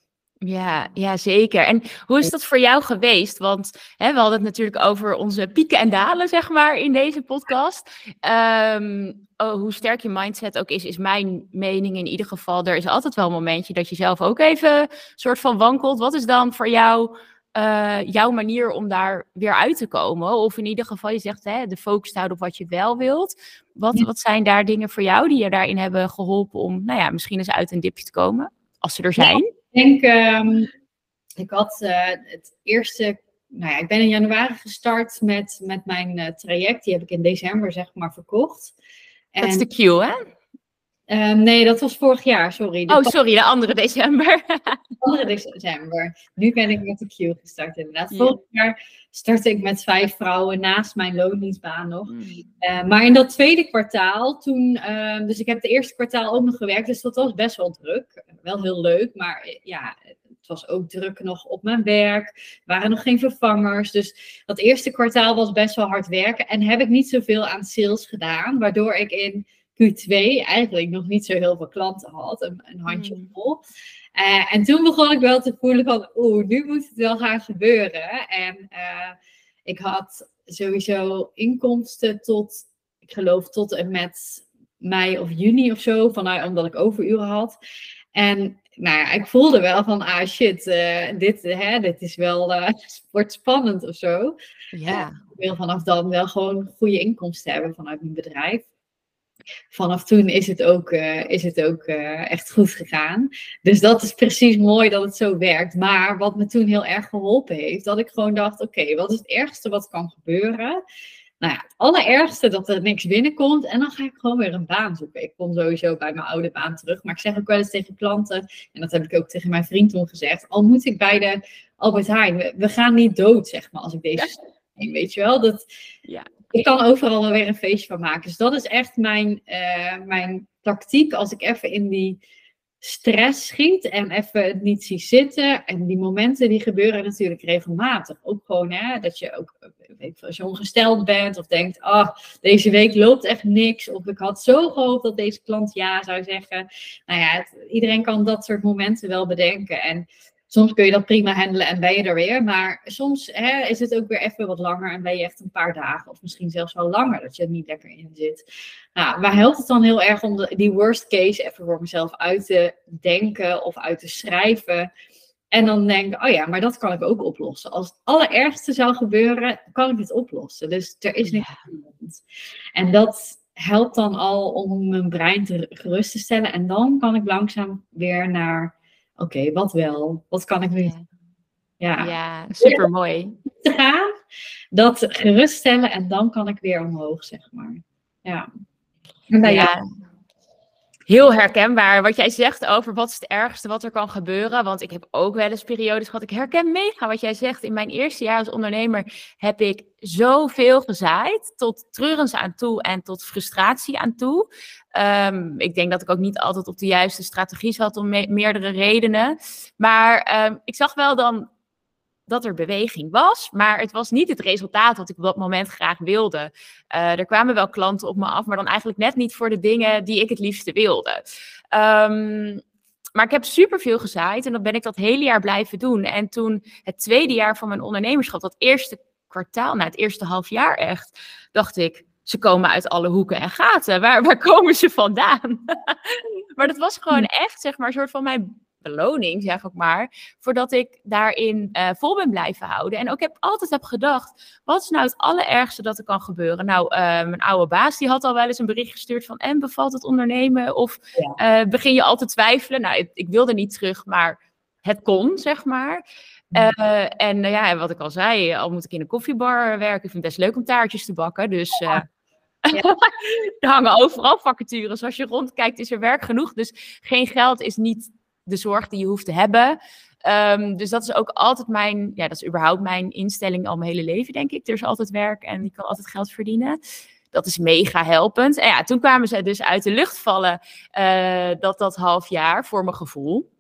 Ja, 0.45 0.89
ja, 0.95 1.17
zeker. 1.17 1.65
En 1.65 1.83
hoe 2.07 2.19
is 2.19 2.31
dat 2.31 2.45
voor 2.45 2.59
jou 2.59 2.83
geweest? 2.83 3.39
Want 3.39 3.71
hè, 3.97 4.13
we 4.13 4.19
hadden 4.19 4.39
het 4.39 4.47
natuurlijk 4.47 4.85
over 4.85 5.15
onze 5.15 5.51
pieken 5.53 5.79
en 5.79 5.91
dalen, 5.91 6.29
zeg 6.29 6.51
maar, 6.51 6.77
in 6.77 6.93
deze 6.93 7.23
podcast. 7.23 7.91
Ehm, 8.21 9.13
oh, 9.37 9.53
hoe 9.53 9.73
sterk 9.73 10.01
je 10.01 10.09
mindset 10.09 10.59
ook 10.59 10.69
is, 10.69 10.85
is 10.85 10.97
mijn 10.97 11.47
mening 11.51 11.97
in 11.97 12.07
ieder 12.07 12.27
geval. 12.27 12.65
Er 12.65 12.77
is 12.77 12.87
altijd 12.87 13.15
wel 13.15 13.27
een 13.27 13.33
momentje 13.33 13.73
dat 13.73 13.89
je 13.89 13.95
zelf 13.95 14.21
ook 14.21 14.39
even 14.39 14.89
soort 15.15 15.39
van 15.39 15.59
wankelt. 15.59 15.99
Wat 15.99 16.15
is 16.15 16.27
dan 16.27 16.55
voor 16.55 16.69
jou 16.69 17.17
uh, 17.57 18.03
jouw 18.07 18.31
manier 18.31 18.71
om 18.71 18.89
daar 18.89 19.27
weer 19.33 19.55
uit 19.55 19.77
te 19.77 19.87
komen? 19.87 20.33
Of 20.33 20.59
in 20.59 20.67
ieder 20.67 20.85
geval, 20.85 21.11
je 21.11 21.19
zegt 21.19 21.45
hè, 21.45 21.67
de 21.67 21.77
focus 21.77 22.13
houden 22.13 22.37
op 22.37 22.43
wat 22.43 22.57
je 22.57 22.67
wel 22.69 22.97
wilt. 22.97 23.41
Wat, 23.73 24.01
wat 24.01 24.19
zijn 24.19 24.45
daar 24.45 24.65
dingen 24.65 24.89
voor 24.89 25.03
jou 25.03 25.29
die 25.29 25.43
je 25.43 25.51
daarin 25.51 25.79
hebben 25.79 26.11
geholpen 26.11 26.61
om, 26.61 26.85
nou 26.85 26.99
ja, 26.99 27.11
misschien 27.11 27.39
eens 27.39 27.51
uit 27.51 27.73
een 27.73 27.81
dipje 27.81 28.05
te 28.05 28.11
komen, 28.11 28.53
als 28.79 28.95
ze 28.95 29.03
er 29.03 29.13
zijn? 29.13 29.37
Ik 29.37 29.62
denk, 29.73 30.03
um, 30.03 30.71
ik 31.35 31.51
had 31.51 31.81
uh, 31.83 32.07
het 32.07 32.57
eerste, 32.63 33.21
nou 33.47 33.73
ja, 33.73 33.79
ik 33.79 33.89
ben 33.89 34.01
in 34.01 34.09
januari 34.09 34.55
gestart 34.55 35.21
met, 35.21 35.61
met 35.63 35.87
mijn 35.87 36.19
uh, 36.19 36.27
traject. 36.27 36.85
Die 36.85 36.95
heb 36.95 37.03
ik 37.03 37.11
in 37.11 37.23
december, 37.23 37.73
zeg 37.73 37.91
maar, 37.95 38.13
verkocht. 38.13 38.75
Dat 39.31 39.45
is 39.45 39.59
de 39.59 39.67
Q, 39.67 39.77
hè? 39.77 40.42
Um, 41.13 41.43
nee, 41.43 41.65
dat 41.65 41.81
was 41.81 41.97
vorig 41.97 42.25
jaar, 42.25 42.53
sorry. 42.53 42.85
De 42.85 42.95
oh, 42.95 43.03
sorry, 43.03 43.35
de 43.35 43.43
andere 43.43 43.75
december. 43.75 44.43
de 44.47 44.97
andere 44.99 45.27
december. 45.27 46.31
Nu 46.35 46.53
ben 46.53 46.71
ik 46.71 46.83
met 46.83 46.99
de 46.99 47.07
Q 47.07 47.41
gestart, 47.41 47.77
inderdaad. 47.77 48.17
Vorig 48.17 48.41
jaar 48.51 48.83
startte 49.11 49.51
ik 49.51 49.63
met 49.63 49.83
vijf 49.83 50.17
vrouwen 50.17 50.61
naast 50.61 50.95
mijn 50.95 51.15
loondienstbaan 51.15 51.89
nog. 51.89 52.09
Mm. 52.09 52.21
Uh, 52.61 52.85
maar 52.85 53.05
in 53.05 53.13
dat 53.13 53.29
tweede 53.29 53.69
kwartaal, 53.69 54.39
toen, 54.39 54.81
uh, 54.89 55.27
dus 55.27 55.41
ik 55.41 55.47
heb 55.47 55.57
het 55.57 55.71
eerste 55.71 55.95
kwartaal 55.95 56.35
ook 56.35 56.45
nog 56.45 56.57
gewerkt, 56.57 56.87
dus 56.87 57.01
dat 57.01 57.17
was 57.17 57.35
best 57.35 57.57
wel 57.57 57.71
druk. 57.71 58.25
Wel 58.43 58.63
heel 58.63 58.81
leuk, 58.81 59.15
maar 59.15 59.41
eh, 59.41 59.59
ja, 59.63 59.97
het 60.03 60.47
was 60.47 60.69
ook 60.69 60.89
druk 60.89 61.23
nog 61.23 61.45
op 61.45 61.63
mijn 61.63 61.83
werk. 61.83 62.27
Er 62.27 62.63
waren 62.65 62.91
nog 62.91 63.03
geen 63.03 63.19
vervangers. 63.19 63.91
Dus 63.91 64.43
dat 64.47 64.59
eerste 64.59 64.91
kwartaal 64.91 65.35
was 65.35 65.53
best 65.53 65.77
wel 65.77 65.87
hard 65.87 66.07
werken. 66.07 66.47
En 66.47 66.63
heb 66.63 66.81
ik 66.81 66.89
niet 66.89 67.09
zoveel 67.09 67.47
aan 67.47 67.65
sales 67.65 68.07
gedaan, 68.07 68.59
waardoor 68.59 68.95
ik 68.95 69.11
in 69.11 69.47
Q2 69.83 70.15
eigenlijk 70.47 70.89
nog 70.89 71.07
niet 71.07 71.27
zo 71.27 71.33
heel 71.33 71.57
veel 71.57 71.69
klanten 71.69 72.11
had, 72.11 72.43
een, 72.43 72.63
een 72.65 72.81
handje 72.81 73.15
mm. 73.15 73.29
vol. 73.33 73.61
Uh, 74.13 74.55
en 74.55 74.63
toen 74.63 74.83
begon 74.83 75.13
ik 75.13 75.21
wel 75.21 75.41
te 75.41 75.57
voelen 75.61 75.85
van, 75.85 76.09
oeh, 76.15 76.47
nu 76.47 76.65
moet 76.67 76.89
het 76.89 76.97
wel 76.97 77.19
gaan 77.19 77.41
gebeuren. 77.41 78.29
En 78.29 78.57
uh, 78.71 79.11
ik 79.63 79.79
had 79.79 80.31
sowieso 80.45 81.31
inkomsten 81.35 82.21
tot, 82.21 82.55
ik 82.99 83.13
geloof 83.13 83.49
tot 83.49 83.73
en 83.75 83.91
met 83.91 84.47
mei 84.77 85.19
of 85.19 85.31
juni 85.31 85.73
of 85.73 85.81
zo, 85.81 86.09
vanuit, 86.09 86.47
omdat 86.49 86.67
ik 86.67 86.77
overuren 86.77 87.27
had. 87.27 87.59
En 88.11 88.61
nou 88.75 88.99
ja, 88.99 89.13
ik 89.13 89.27
voelde 89.27 89.61
wel 89.61 89.85
van, 89.85 90.03
ah 90.03 90.27
shit, 90.27 90.67
uh, 90.67 91.19
dit, 91.19 91.43
hè, 91.43 91.81
dit 91.81 92.03
is 92.03 92.17
wel, 92.17 92.55
wordt 93.11 93.33
spannend 93.33 93.83
of 93.83 93.95
zo. 93.95 94.35
Ja. 94.71 95.09
ik 95.09 95.39
wil 95.39 95.57
vanaf 95.57 95.83
dan 95.83 96.09
wel 96.09 96.27
gewoon 96.27 96.71
goede 96.77 97.01
inkomsten 97.01 97.53
hebben 97.53 97.75
vanuit 97.75 98.01
mijn 98.03 98.15
bedrijf 98.15 98.63
vanaf 99.69 100.05
toen 100.05 100.29
is 100.29 100.47
het 100.47 100.63
ook, 100.63 100.91
uh, 100.91 101.29
is 101.29 101.43
het 101.43 101.63
ook 101.63 101.87
uh, 101.87 102.31
echt 102.31 102.53
goed 102.53 102.71
gegaan. 102.71 103.29
Dus 103.63 103.81
dat 103.81 104.03
is 104.03 104.15
precies 104.15 104.57
mooi 104.57 104.89
dat 104.89 105.03
het 105.03 105.17
zo 105.17 105.39
werkt. 105.39 105.75
Maar 105.75 106.19
wat 106.19 106.37
me 106.37 106.47
toen 106.47 106.67
heel 106.67 106.85
erg 106.85 107.09
geholpen 107.09 107.57
heeft, 107.57 107.85
dat 107.85 107.99
ik 107.99 108.09
gewoon 108.09 108.35
dacht: 108.35 108.61
oké, 108.61 108.81
okay, 108.81 108.95
wat 108.95 109.13
is 109.13 109.19
het 109.19 109.29
ergste 109.29 109.69
wat 109.69 109.89
kan 109.89 110.11
gebeuren? 110.11 110.85
Nou 111.39 111.55
ja, 111.55 111.61
het 111.63 111.75
allerergste 111.77 112.49
dat 112.49 112.69
er 112.69 112.83
niks 112.83 113.05
binnenkomt 113.05 113.65
en 113.65 113.81
dan 113.81 113.91
ga 113.91 114.05
ik 114.05 114.15
gewoon 114.15 114.39
weer 114.39 114.55
een 114.55 114.67
baan 114.67 114.97
zoeken. 114.97 115.23
Ik 115.23 115.33
kom 115.37 115.53
sowieso 115.55 115.97
bij 115.97 116.13
mijn 116.13 116.27
oude 116.27 116.51
baan 116.51 116.77
terug, 116.77 117.03
maar 117.03 117.15
ik 117.15 117.21
zeg 117.21 117.39
ook 117.39 117.47
wel 117.47 117.59
eens 117.59 117.71
tegen 117.71 117.97
klanten, 117.97 118.39
en 118.73 118.81
dat 118.81 118.91
heb 118.91 119.05
ik 119.05 119.15
ook 119.15 119.29
tegen 119.29 119.51
mijn 119.51 119.65
vriend 119.65 119.91
toen 119.91 120.09
gezegd, 120.09 120.49
al 120.49 120.63
moet 120.63 120.85
ik 120.85 120.99
bij 120.99 121.19
de 121.19 121.49
Albert 121.77 122.07
Heijn, 122.07 122.53
we, 122.57 122.69
gaan 122.69 122.95
niet 122.95 123.17
dood, 123.17 123.49
zeg 123.49 123.73
maar, 123.73 123.83
als 123.83 123.95
ik 123.95 124.03
deze 124.03 124.53
ja. 124.75 124.91
weet 124.91 125.15
je 125.15 125.21
wel. 125.21 125.41
Dat, 125.41 125.67
ja. 126.01 126.27
Ik 126.53 126.65
kan 126.65 126.81
overal 126.81 127.21
wel 127.21 127.31
weer 127.31 127.49
een 127.49 127.55
feestje 127.55 127.87
van 127.87 128.01
maken. 128.01 128.23
Dus 128.23 128.37
dat 128.37 128.53
is 128.53 128.65
echt 128.65 128.97
mijn, 128.97 129.43
uh, 129.47 130.05
mijn 130.05 130.49
tactiek 130.61 131.13
als 131.13 131.33
ik 131.33 131.43
even 131.43 131.71
in 131.71 131.89
die 131.89 132.19
stress 132.85 133.47
schiet 133.47 133.89
en 133.89 134.11
even 134.11 134.45
het 134.45 134.63
niet 134.63 134.85
zie 134.85 134.99
zitten. 134.99 135.65
En 135.65 135.87
die 135.87 135.99
momenten 135.99 136.49
die 136.49 136.61
gebeuren 136.61 137.05
natuurlijk 137.05 137.43
regelmatig. 137.43 138.19
Ook 138.23 138.43
gewoon 138.45 138.73
hè, 138.73 139.01
dat 139.01 139.19
je 139.19 139.37
ook, 139.37 139.73
weet 139.99 140.23
als 140.23 140.37
je 140.37 140.47
ongesteld 140.47 141.05
bent 141.05 141.39
of 141.39 141.47
denkt, 141.47 141.81
ah, 141.81 142.09
deze 142.41 142.71
week 142.71 142.95
loopt 142.95 143.25
echt 143.25 143.45
niks. 143.45 143.91
Of 143.91 144.07
ik 144.07 144.19
had 144.19 144.43
zo 144.43 144.69
gehoopt 144.71 145.03
dat 145.03 145.17
deze 145.17 145.43
klant 145.43 145.75
ja 145.75 146.03
zou 146.03 146.25
zeggen. 146.25 146.67
Nou 147.07 147.21
ja, 147.21 147.47
iedereen 147.69 148.03
kan 148.03 148.25
dat 148.25 148.45
soort 148.45 148.63
momenten 148.63 149.09
wel 149.09 149.27
bedenken. 149.27 149.83
En 149.83 150.07
soms 150.53 150.73
kun 150.73 150.85
je 150.85 150.91
dat 150.91 151.05
prima 151.05 151.33
handelen 151.33 151.67
en 151.67 151.81
ben 151.81 151.93
je 151.93 152.03
er 152.03 152.15
weer. 152.15 152.45
Maar 152.45 152.81
soms 152.85 153.31
hè, 153.33 153.67
is 153.67 153.79
het 153.79 153.95
ook 153.95 154.09
weer 154.09 154.21
even 154.21 154.47
wat 154.47 154.59
langer 154.59 154.93
en 154.93 155.03
ben 155.03 155.17
je 155.17 155.25
echt 155.25 155.41
een 155.41 155.51
paar 155.51 155.75
dagen 155.75 156.11
of 156.11 156.23
misschien 156.23 156.51
zelfs 156.51 156.73
wel 156.73 156.89
langer 156.89 157.21
dat 157.21 157.37
je 157.37 157.43
er 157.43 157.49
niet 157.49 157.67
lekker 157.67 157.91
in 157.91 158.11
zit. 158.13 158.53
Nou, 158.93 159.21
waar 159.21 159.35
helpt 159.35 159.57
het 159.59 159.67
dan 159.67 159.83
heel 159.83 160.03
erg 160.03 160.23
om 160.23 160.37
de, 160.37 160.53
die 160.57 160.73
worst 160.73 161.07
case 161.07 161.45
even 161.45 161.65
voor 161.65 161.81
mezelf 161.81 162.17
uit 162.17 162.47
te 162.47 162.75
denken 163.01 163.65
of 163.65 163.77
uit 163.77 163.99
te 163.99 164.09
schrijven? 164.09 164.93
En 165.49 165.67
dan 165.67 165.87
denk 165.87 166.15
ik, 166.15 166.23
oh 166.23 166.31
ja, 166.31 166.47
maar 166.47 166.61
dat 166.61 166.79
kan 166.79 166.93
ik 166.93 167.03
ook 167.03 167.23
oplossen. 167.23 167.71
Als 167.71 167.87
het 167.87 168.01
allerergste 168.05 168.73
zou 168.73 168.95
gebeuren, 168.95 169.61
kan 169.73 169.91
ik 169.91 169.99
het 169.99 170.13
oplossen. 170.13 170.69
Dus 170.69 170.97
er 170.99 171.15
is 171.15 171.31
niks 171.31 171.49
aan 171.49 171.83
En 172.73 172.93
dat 172.93 173.41
helpt 173.53 173.95
dan 173.95 174.15
al 174.15 174.51
om 174.53 174.89
mijn 174.89 175.09
brein 175.09 175.45
te 175.45 175.67
gerust 175.71 176.13
te 176.13 176.19
stellen. 176.19 176.53
En 176.53 176.67
dan 176.67 176.99
kan 176.99 177.15
ik 177.15 177.25
langzaam 177.25 177.85
weer 177.91 178.31
naar 178.31 178.81
oké, 179.17 179.53
wat 179.53 179.73
wel? 179.73 180.25
Wat 180.29 180.45
kan 180.45 180.63
ik 180.63 180.71
nu? 180.71 180.91
Ja, 181.77 182.05
ja 182.05 182.47
super 182.51 182.91
mooi. 182.91 183.41
Gaan, 183.63 184.13
dat 184.71 185.05
geruststellen 185.09 185.91
en 185.91 186.09
dan 186.09 186.31
kan 186.31 186.49
ik 186.49 186.59
weer 186.61 186.81
omhoog, 186.81 187.25
zeg 187.25 187.49
maar. 187.53 187.83
Ja. 188.21 188.53
ja. 189.27 189.85
Heel 191.05 191.33
herkenbaar 191.33 192.03
wat 192.03 192.17
jij 192.17 192.31
zegt 192.31 192.67
over 192.67 192.95
wat 192.95 193.09
is 193.09 193.15
het 193.15 193.27
ergste 193.27 193.69
wat 193.69 193.85
er 193.85 193.91
kan 193.91 194.09
gebeuren. 194.09 194.65
Want 194.65 194.83
ik 194.83 194.91
heb 194.91 195.07
ook 195.11 195.35
wel 195.35 195.51
eens 195.51 195.65
periodes 195.65 196.07
gehad. 196.07 196.23
Ik 196.23 196.31
herken 196.31 196.73
mega 196.73 197.07
wat 197.07 197.21
jij 197.21 197.35
zegt. 197.35 197.63
In 197.63 197.73
mijn 197.73 197.89
eerste 197.89 198.25
jaar 198.25 198.39
als 198.39 198.51
ondernemer 198.51 199.13
heb 199.37 199.61
ik 199.61 199.85
zoveel 199.99 200.81
gezaaid. 200.81 201.53
Tot 201.57 201.87
treurens 201.91 202.35
aan 202.35 202.55
toe 202.55 202.83
en 202.83 203.03
tot 203.03 203.25
frustratie 203.25 203.99
aan 203.99 204.17
toe. 204.17 204.55
Um, 204.99 205.61
ik 205.61 205.75
denk 205.75 205.91
dat 205.91 206.03
ik 206.03 206.11
ook 206.11 206.19
niet 206.19 206.39
altijd 206.39 206.67
op 206.67 206.79
de 206.79 206.87
juiste 206.87 207.23
strategie 207.23 207.73
zat 207.73 207.97
om 207.97 208.09
meerdere 208.09 208.69
redenen. 208.69 209.39
Maar 209.77 210.47
um, 210.47 210.61
ik 210.65 210.75
zag 210.75 210.95
wel 210.95 211.17
dan 211.17 211.51
dat 212.33 212.45
er 212.45 212.55
beweging 212.55 213.11
was, 213.11 213.49
maar 213.51 213.79
het 213.79 213.93
was 213.93 214.11
niet 214.11 214.29
het 214.29 214.41
resultaat 214.41 214.97
wat 214.97 215.11
ik 215.11 215.17
op 215.17 215.23
dat 215.23 215.37
moment 215.37 215.69
graag 215.69 215.99
wilde. 215.99 216.53
Uh, 216.95 217.19
er 217.19 217.27
kwamen 217.27 217.55
wel 217.55 217.69
klanten 217.69 218.09
op 218.09 218.17
me 218.17 218.25
af, 218.25 218.47
maar 218.47 218.57
dan 218.57 218.67
eigenlijk 218.67 218.99
net 218.99 219.17
niet 219.17 219.35
voor 219.35 219.51
de 219.51 219.59
dingen 219.59 220.05
die 220.05 220.21
ik 220.21 220.29
het 220.29 220.39
liefste 220.39 220.73
wilde. 220.73 221.25
Um, 221.71 222.63
maar 223.13 223.25
ik 223.25 223.31
heb 223.31 223.45
superveel 223.45 223.99
gezaaid 223.99 224.47
en 224.47 224.53
dan 224.53 224.63
ben 224.63 224.75
ik 224.75 224.83
dat 224.83 224.97
hele 224.97 225.25
jaar 225.25 225.41
blijven 225.41 225.79
doen. 225.79 226.05
En 226.05 226.29
toen 226.29 226.65
het 226.83 226.99
tweede 226.99 227.35
jaar 227.35 227.57
van 227.57 227.69
mijn 227.69 227.81
ondernemerschap, 227.81 228.41
dat 228.41 228.55
eerste 228.59 229.01
kwartaal, 229.29 229.75
nou 229.75 229.89
het 229.89 229.99
eerste 229.99 230.25
half 230.25 230.49
jaar 230.49 230.75
echt, 230.75 231.21
dacht 231.53 231.77
ik, 231.77 232.05
ze 232.23 232.39
komen 232.39 232.71
uit 232.71 232.89
alle 232.89 233.09
hoeken 233.09 233.41
en 233.41 233.51
gaten. 233.51 234.01
Waar, 234.01 234.23
waar 234.23 234.39
komen 234.39 234.75
ze 234.75 234.91
vandaan? 234.91 235.65
maar 236.57 236.67
dat 236.67 236.79
was 236.79 236.99
gewoon 236.99 237.25
hm. 237.25 237.43
echt, 237.43 237.61
zeg 237.61 237.79
maar, 237.79 237.87
een 237.87 237.93
soort 237.93 238.11
van 238.11 238.23
mijn 238.23 238.61
beloning, 238.83 239.43
zeg 239.43 239.65
ik 239.65 239.75
maar, 239.75 240.13
voordat 240.41 240.73
ik 240.73 241.01
daarin 241.03 241.69
uh, 241.73 241.89
vol 241.99 242.15
ben 242.15 242.31
blijven 242.31 242.67
houden. 242.67 242.99
En 242.99 243.11
ook 243.11 243.21
heb, 243.21 243.37
altijd 243.41 243.71
heb 243.71 243.83
gedacht, 243.83 244.61
wat 244.65 244.83
is 244.83 244.89
nou 244.89 245.05
het 245.05 245.17
allerergste 245.17 245.83
dat 245.83 245.99
er 245.99 246.05
kan 246.05 246.23
gebeuren? 246.23 246.67
Nou, 246.67 246.85
uh, 246.85 246.99
mijn 246.99 247.41
oude 247.41 247.67
baas, 247.67 247.99
die 247.99 248.09
had 248.09 248.25
al 248.25 248.35
wel 248.35 248.47
eens 248.47 248.59
een 248.59 248.67
bericht 248.67 248.93
gestuurd 248.93 249.25
van, 249.25 249.37
en 249.37 249.59
bevalt 249.59 249.93
het 249.93 250.05
ondernemen? 250.05 250.77
Of 250.77 250.99
uh, 251.37 251.65
begin 251.65 251.95
je 251.95 252.03
al 252.03 252.17
te 252.17 252.27
twijfelen? 252.27 252.81
Nou, 252.81 252.97
ik, 252.97 253.11
ik, 253.15 253.29
wilde 253.29 253.55
niet 253.55 253.75
terug, 253.75 254.05
maar 254.07 254.53
het 254.81 255.03
kon, 255.03 255.39
zeg 255.39 255.65
maar. 255.65 256.09
en 257.17 257.43
ja, 257.43 257.77
wat 257.77 257.91
ik 257.91 258.01
al 258.01 258.11
zei, 258.11 258.55
al 258.55 258.71
moet 258.71 258.85
ik 258.85 258.93
in 258.93 259.01
een 259.01 259.07
koffiebar 259.07 259.79
werken, 259.79 260.05
ik 260.05 260.11
vind 260.11 260.13
het 260.13 260.23
best 260.23 260.39
leuk 260.39 260.57
om 260.57 260.65
taartjes 260.65 261.05
te 261.05 261.13
bakken, 261.13 261.51
dus... 261.51 261.83
Ja. 262.63 262.97
er 263.59 263.69
hangen 263.69 264.03
overal 264.03 264.39
vacatures. 264.39 265.03
Als 265.03 265.17
je 265.17 265.27
rondkijkt, 265.27 265.79
is 265.79 265.91
er 265.91 265.99
werk 265.99 266.23
genoeg. 266.23 266.53
Dus 266.53 266.99
geen 267.03 267.27
geld 267.27 267.61
is 267.61 267.77
niet 267.77 268.11
de 268.45 268.57
zorg 268.57 268.89
die 268.89 268.99
je 268.99 269.07
hoeft 269.07 269.25
te 269.25 269.33
hebben. 269.33 269.81
Um, 270.29 270.77
dus 270.77 270.91
dat 270.91 271.03
is 271.03 271.15
ook 271.15 271.29
altijd 271.29 271.69
mijn, 271.69 272.13
ja, 272.15 272.29
dat 272.29 272.43
is 272.43 272.49
überhaupt 272.49 272.81
mijn 272.81 273.11
instelling 273.11 273.67
al 273.67 273.77
mijn 273.77 273.91
hele 273.91 274.05
leven, 274.05 274.33
denk 274.33 274.51
ik. 274.51 274.69
Er 274.69 274.75
is 274.75 274.85
altijd 274.85 275.11
werk 275.11 275.43
en 275.43 275.65
ik 275.65 275.73
kan 275.73 275.85
altijd 275.85 276.09
geld 276.09 276.31
verdienen. 276.31 276.81
Dat 277.31 277.47
is 277.47 277.59
mega 277.59 278.05
helpend. 278.05 278.59
En 278.59 278.67
ja, 278.67 278.83
toen 278.83 279.01
kwamen 279.01 279.29
ze 279.29 279.43
dus 279.43 279.63
uit 279.63 279.83
de 279.83 279.91
lucht 279.91 280.19
vallen, 280.19 280.61
uh, 280.99 281.51
dat 281.61 281.79
dat 281.79 281.97
half 281.97 282.29
jaar, 282.29 282.65
voor 282.65 282.85
mijn 282.85 282.97
gevoel. 282.97 283.51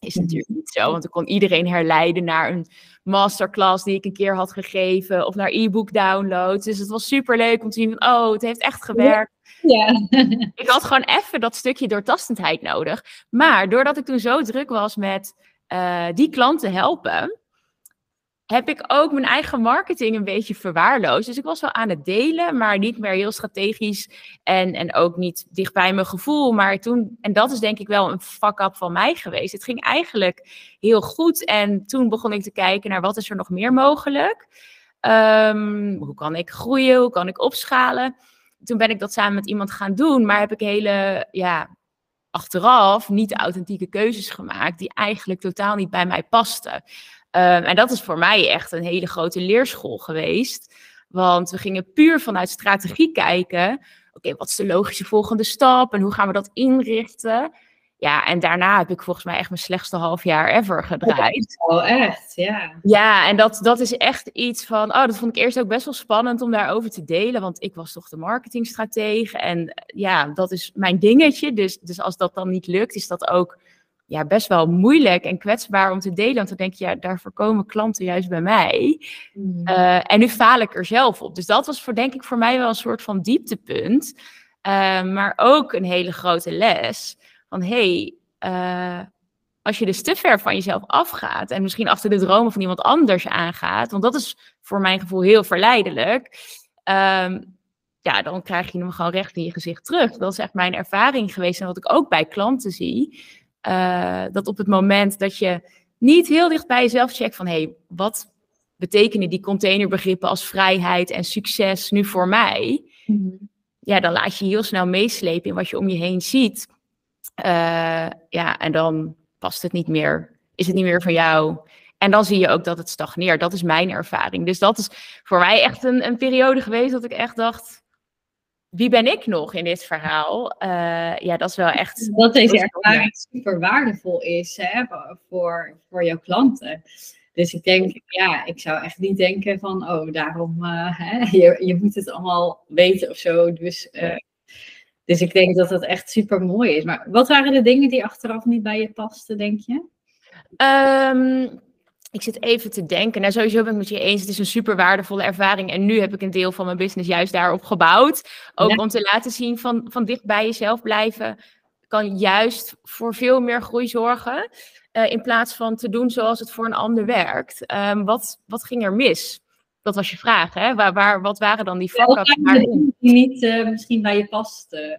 Is 0.00 0.14
mhm. 0.14 0.22
natuurlijk 0.22 0.48
niet 0.48 0.68
zo, 0.68 0.90
want 0.90 1.02
dan 1.02 1.10
kon 1.10 1.28
iedereen 1.28 1.68
herleiden 1.68 2.24
naar 2.24 2.50
een 2.50 2.66
masterclass 3.02 3.84
die 3.84 3.94
ik 3.94 4.04
een 4.04 4.12
keer 4.12 4.34
had 4.36 4.52
gegeven 4.52 5.26
of 5.26 5.34
naar 5.34 5.50
e-book 5.50 5.92
downloads. 5.92 6.64
Dus 6.64 6.78
het 6.78 6.88
was 6.88 7.06
super 7.06 7.36
leuk 7.36 7.62
om 7.62 7.70
te 7.70 7.80
zien 7.80 7.96
van, 7.98 8.10
oh, 8.10 8.32
het 8.32 8.42
heeft 8.42 8.60
echt 8.60 8.84
gewerkt. 8.84 9.32
Ja. 9.62 10.06
ik 10.54 10.68
had 10.68 10.84
gewoon 10.84 11.02
even 11.02 11.40
dat 11.40 11.56
stukje 11.56 11.88
doortastendheid 11.88 12.62
nodig. 12.62 13.04
Maar 13.30 13.68
doordat 13.68 13.96
ik 13.96 14.04
toen 14.04 14.18
zo 14.18 14.42
druk 14.42 14.68
was 14.68 14.96
met 14.96 15.34
uh, 15.68 16.06
die 16.14 16.28
klanten 16.28 16.72
helpen, 16.72 17.40
heb 18.50 18.68
ik 18.68 18.84
ook 18.86 19.12
mijn 19.12 19.24
eigen 19.24 19.60
marketing 19.60 20.16
een 20.16 20.24
beetje 20.24 20.54
verwaarloosd. 20.54 21.26
Dus 21.26 21.38
ik 21.38 21.44
was 21.44 21.60
wel 21.60 21.72
aan 21.72 21.88
het 21.88 22.04
delen, 22.04 22.56
maar 22.56 22.78
niet 22.78 22.98
meer 22.98 23.12
heel 23.12 23.32
strategisch 23.32 24.10
en, 24.42 24.74
en 24.74 24.94
ook 24.94 25.16
niet 25.16 25.46
dicht 25.50 25.72
bij 25.72 25.92
mijn 25.92 26.06
gevoel. 26.06 26.52
Maar 26.52 26.78
toen, 26.78 27.18
en 27.20 27.32
dat 27.32 27.50
is 27.50 27.58
denk 27.58 27.78
ik 27.78 27.86
wel 27.86 28.10
een 28.10 28.20
fuck-up 28.20 28.76
van 28.76 28.92
mij 28.92 29.14
geweest. 29.14 29.52
Het 29.52 29.64
ging 29.64 29.80
eigenlijk 29.82 30.48
heel 30.80 31.00
goed 31.00 31.44
en 31.44 31.86
toen 31.86 32.08
begon 32.08 32.32
ik 32.32 32.42
te 32.42 32.52
kijken 32.52 32.90
naar 32.90 33.00
wat 33.00 33.16
is 33.16 33.30
er 33.30 33.36
nog 33.36 33.50
meer 33.50 33.72
mogelijk. 33.72 34.46
Um, 35.00 35.96
hoe 35.96 36.14
kan 36.14 36.34
ik 36.34 36.50
groeien? 36.50 37.00
Hoe 37.00 37.10
kan 37.10 37.28
ik 37.28 37.40
opschalen? 37.40 38.16
Toen 38.64 38.78
ben 38.78 38.90
ik 38.90 38.98
dat 38.98 39.12
samen 39.12 39.34
met 39.34 39.48
iemand 39.48 39.70
gaan 39.70 39.94
doen, 39.94 40.26
maar 40.26 40.38
heb 40.38 40.52
ik 40.52 40.60
hele, 40.60 41.26
ja, 41.30 41.76
achteraf 42.30 43.08
niet 43.08 43.34
authentieke 43.34 43.86
keuzes 43.86 44.30
gemaakt 44.30 44.78
die 44.78 44.94
eigenlijk 44.94 45.40
totaal 45.40 45.76
niet 45.76 45.90
bij 45.90 46.06
mij 46.06 46.22
pasten. 46.22 46.72
Um, 46.72 46.82
en 47.40 47.76
dat 47.76 47.90
is 47.90 48.02
voor 48.02 48.18
mij 48.18 48.50
echt 48.50 48.72
een 48.72 48.84
hele 48.84 49.06
grote 49.06 49.40
leerschool 49.40 49.98
geweest. 49.98 50.74
Want 51.08 51.50
we 51.50 51.58
gingen 51.58 51.92
puur 51.92 52.20
vanuit 52.20 52.48
strategie 52.48 53.12
kijken. 53.12 53.80
Oké, 54.12 54.34
wat 54.34 54.48
is 54.48 54.56
de 54.56 54.66
logische 54.66 55.04
volgende 55.04 55.44
stap 55.44 55.94
en 55.94 56.00
hoe 56.00 56.12
gaan 56.12 56.26
we 56.26 56.32
dat 56.32 56.50
inrichten? 56.52 57.52
Ja, 58.00 58.26
en 58.26 58.38
daarna 58.38 58.78
heb 58.78 58.90
ik 58.90 59.02
volgens 59.02 59.24
mij 59.24 59.38
echt 59.38 59.50
mijn 59.50 59.62
slechtste 59.62 59.96
half 59.96 60.24
jaar 60.24 60.48
ever 60.48 60.84
gedraaid. 60.84 61.56
Oh, 61.58 61.90
echt? 61.90 62.34
Ja. 62.34 62.72
Ja, 62.82 63.28
en 63.28 63.36
dat, 63.36 63.58
dat 63.62 63.80
is 63.80 63.96
echt 63.96 64.28
iets 64.28 64.66
van. 64.66 64.94
Oh, 64.94 65.06
dat 65.06 65.18
vond 65.18 65.36
ik 65.36 65.42
eerst 65.42 65.58
ook 65.58 65.68
best 65.68 65.84
wel 65.84 65.94
spannend 65.94 66.40
om 66.40 66.50
daarover 66.50 66.90
te 66.90 67.04
delen. 67.04 67.40
Want 67.40 67.62
ik 67.62 67.74
was 67.74 67.92
toch 67.92 68.08
de 68.08 68.16
marketingstratege. 68.16 69.38
En 69.38 69.82
ja, 69.86 70.26
dat 70.26 70.50
is 70.50 70.70
mijn 70.74 70.98
dingetje. 70.98 71.52
Dus, 71.52 71.78
dus 71.78 72.00
als 72.00 72.16
dat 72.16 72.34
dan 72.34 72.50
niet 72.50 72.66
lukt, 72.66 72.94
is 72.94 73.08
dat 73.08 73.28
ook 73.28 73.58
ja, 74.06 74.24
best 74.24 74.46
wel 74.46 74.66
moeilijk 74.66 75.24
en 75.24 75.38
kwetsbaar 75.38 75.92
om 75.92 76.00
te 76.00 76.12
delen. 76.12 76.34
Want 76.34 76.48
dan 76.48 76.56
denk 76.56 76.74
je, 76.74 76.84
ja, 76.84 76.94
daarvoor 76.94 77.32
komen 77.32 77.66
klanten 77.66 78.04
juist 78.04 78.28
bij 78.28 78.40
mij. 78.40 79.06
Mm. 79.32 79.68
Uh, 79.68 80.12
en 80.12 80.18
nu 80.18 80.28
faal 80.28 80.60
ik 80.60 80.74
er 80.74 80.84
zelf 80.84 81.22
op. 81.22 81.34
Dus 81.34 81.46
dat 81.46 81.66
was 81.66 81.82
voor, 81.82 81.94
denk 81.94 82.14
ik, 82.14 82.24
voor 82.24 82.38
mij 82.38 82.58
wel 82.58 82.68
een 82.68 82.74
soort 82.74 83.02
van 83.02 83.20
dieptepunt. 83.20 84.14
Uh, 84.66 85.02
maar 85.02 85.32
ook 85.36 85.72
een 85.72 85.84
hele 85.84 86.12
grote 86.12 86.52
les. 86.52 87.16
Van 87.50 87.62
hey, 87.62 88.14
uh, 88.46 89.00
als 89.62 89.78
je 89.78 89.86
dus 89.86 90.02
te 90.02 90.16
ver 90.16 90.40
van 90.40 90.54
jezelf 90.54 90.82
afgaat 90.86 91.50
en 91.50 91.62
misschien 91.62 91.88
achter 91.88 92.10
de 92.10 92.18
dromen 92.18 92.52
van 92.52 92.60
iemand 92.60 92.80
anders 92.80 93.26
aangaat, 93.26 93.90
want 93.90 94.02
dat 94.02 94.14
is 94.14 94.36
voor 94.60 94.80
mijn 94.80 95.00
gevoel 95.00 95.22
heel 95.22 95.44
verleidelijk. 95.44 96.38
Um, 96.84 97.58
ja, 98.00 98.22
dan 98.22 98.42
krijg 98.42 98.72
je 98.72 98.78
hem 98.78 98.90
gewoon 98.90 99.10
recht 99.10 99.36
in 99.36 99.44
je 99.44 99.52
gezicht 99.52 99.84
terug. 99.84 100.16
Dat 100.16 100.32
is 100.32 100.38
echt 100.38 100.54
mijn 100.54 100.74
ervaring 100.74 101.34
geweest 101.34 101.60
en 101.60 101.66
wat 101.66 101.76
ik 101.76 101.92
ook 101.92 102.08
bij 102.08 102.24
klanten 102.24 102.70
zie. 102.70 103.22
Uh, 103.68 104.24
dat 104.32 104.46
op 104.46 104.58
het 104.58 104.66
moment 104.66 105.18
dat 105.18 105.36
je 105.36 105.70
niet 105.98 106.28
heel 106.28 106.48
dicht 106.48 106.66
bij 106.66 106.82
jezelf 106.82 107.12
checkt 107.12 107.36
van 107.36 107.46
hé, 107.46 107.52
hey, 107.52 107.74
wat 107.88 108.32
betekenen 108.76 109.30
die 109.30 109.40
containerbegrippen 109.40 110.28
als 110.28 110.44
vrijheid 110.44 111.10
en 111.10 111.24
succes 111.24 111.90
nu 111.90 112.04
voor 112.04 112.28
mij? 112.28 112.84
Mm 113.06 113.48
Ja, 113.80 114.00
dan 114.00 114.12
laat 114.12 114.38
je 114.38 114.44
heel 114.44 114.62
snel 114.62 114.86
meeslepen 114.86 115.50
in 115.50 115.54
wat 115.54 115.68
je 115.68 115.78
om 115.78 115.88
je 115.88 115.96
heen 115.96 116.20
ziet. 116.20 116.66
Uh, 117.44 118.06
ja, 118.28 118.58
en 118.58 118.72
dan 118.72 119.16
past 119.38 119.62
het 119.62 119.72
niet 119.72 119.88
meer. 119.88 120.38
Is 120.54 120.66
het 120.66 120.74
niet 120.74 120.84
meer 120.84 121.02
van 121.02 121.12
jou? 121.12 121.56
En 121.98 122.10
dan 122.10 122.24
zie 122.24 122.38
je 122.38 122.48
ook 122.48 122.64
dat 122.64 122.78
het 122.78 122.88
stagneert. 122.88 123.40
Dat 123.40 123.52
is 123.52 123.62
mijn 123.62 123.90
ervaring. 123.90 124.46
Dus 124.46 124.58
dat 124.58 124.78
is 124.78 124.88
voor 125.24 125.38
mij 125.38 125.62
echt 125.62 125.84
een, 125.84 126.06
een 126.06 126.16
periode 126.16 126.60
geweest 126.60 126.92
dat 126.92 127.04
ik 127.04 127.12
echt 127.12 127.36
dacht, 127.36 127.82
wie 128.68 128.88
ben 128.88 129.06
ik 129.06 129.26
nog 129.26 129.54
in 129.54 129.64
dit 129.64 129.84
verhaal? 129.84 130.56
Uh, 130.62 131.16
ja, 131.16 131.36
dat 131.36 131.48
is 131.48 131.56
wel 131.56 131.68
echt. 131.68 132.16
Dat 132.16 132.32
deze 132.32 132.58
ervaring 132.58 133.16
super 133.30 133.58
waardevol 133.58 134.20
is 134.20 134.56
hè, 134.62 134.84
voor, 135.28 135.76
voor 135.90 136.04
jouw 136.04 136.18
klanten. 136.18 136.82
Dus 137.32 137.52
ik 137.52 137.64
denk, 137.64 138.00
ja, 138.06 138.44
ik 138.44 138.60
zou 138.60 138.84
echt 138.84 138.98
niet 138.98 139.16
denken 139.16 139.58
van, 139.58 139.90
oh, 139.90 140.12
daarom, 140.12 140.64
uh, 140.64 140.98
hè, 140.98 141.18
je, 141.38 141.66
je 141.66 141.76
moet 141.76 141.94
het 141.94 142.10
allemaal 142.10 142.64
weten 142.68 143.10
of 143.10 143.16
zo. 143.16 143.52
Dus, 143.52 143.88
uh, 143.92 144.16
dus 145.10 145.20
ik 145.20 145.32
denk 145.32 145.56
dat 145.56 145.68
dat 145.68 145.84
echt 145.84 146.10
super 146.10 146.40
mooi 146.40 146.70
is. 146.70 146.84
Maar 146.84 147.06
wat 147.10 147.28
waren 147.28 147.52
de 147.52 147.62
dingen 147.62 147.88
die 147.88 148.04
achteraf 148.04 148.44
niet 148.44 148.62
bij 148.62 148.80
je 148.80 148.92
pasten, 148.92 149.38
denk 149.38 149.60
je? 149.60 149.82
Um, 150.56 151.60
ik 152.10 152.22
zit 152.22 152.42
even 152.42 152.70
te 152.70 152.86
denken. 152.86 153.20
Nou, 153.20 153.32
sowieso 153.32 153.62
ben 153.62 153.72
ik 153.72 153.78
met 153.78 153.88
je 153.88 154.00
eens. 154.00 154.20
Het 154.20 154.30
is 154.30 154.38
een 154.38 154.46
super 154.46 154.76
waardevolle 154.76 155.22
ervaring. 155.22 155.70
En 155.70 155.86
nu 155.86 156.00
heb 156.00 156.14
ik 156.14 156.22
een 156.22 156.30
deel 156.30 156.52
van 156.52 156.64
mijn 156.64 156.76
business 156.76 157.08
juist 157.08 157.32
daarop 157.32 157.62
gebouwd. 157.62 158.30
Ook 158.54 158.78
om 158.78 158.88
te 158.88 159.00
laten 159.12 159.30
zien 159.30 159.58
van, 159.58 159.86
van 159.88 160.04
dicht 160.04 160.24
bij 160.24 160.44
jezelf 160.44 160.82
blijven. 160.82 161.38
Kan 161.88 162.16
juist 162.16 162.76
voor 162.82 163.14
veel 163.14 163.40
meer 163.40 163.62
groei 163.62 163.88
zorgen. 163.88 164.50
Uh, 164.92 165.10
in 165.10 165.22
plaats 165.22 165.54
van 165.54 165.76
te 165.76 165.88
doen 165.88 166.10
zoals 166.10 166.38
het 166.38 166.50
voor 166.50 166.66
een 166.66 166.74
ander 166.74 167.06
werkt. 167.06 167.72
Um, 167.74 168.04
wat, 168.04 168.40
wat 168.46 168.64
ging 168.64 168.84
er 168.84 168.92
mis? 168.92 169.40
Dat 169.82 169.94
was 169.94 170.10
je 170.10 170.16
vraag, 170.16 170.54
hè? 170.54 170.74
Waar, 170.74 170.92
waar, 170.92 171.20
wat 171.20 171.38
waren 171.38 171.64
dan 171.64 171.78
die 171.78 171.92
vakken? 171.92 172.40
Ja, 172.44 172.58
die 172.58 172.94
niet 172.98 173.42
uh, 173.42 173.68
misschien 173.68 174.02
bij 174.02 174.16
je 174.16 174.26
past. 174.26 174.72
Uh. 174.72 174.96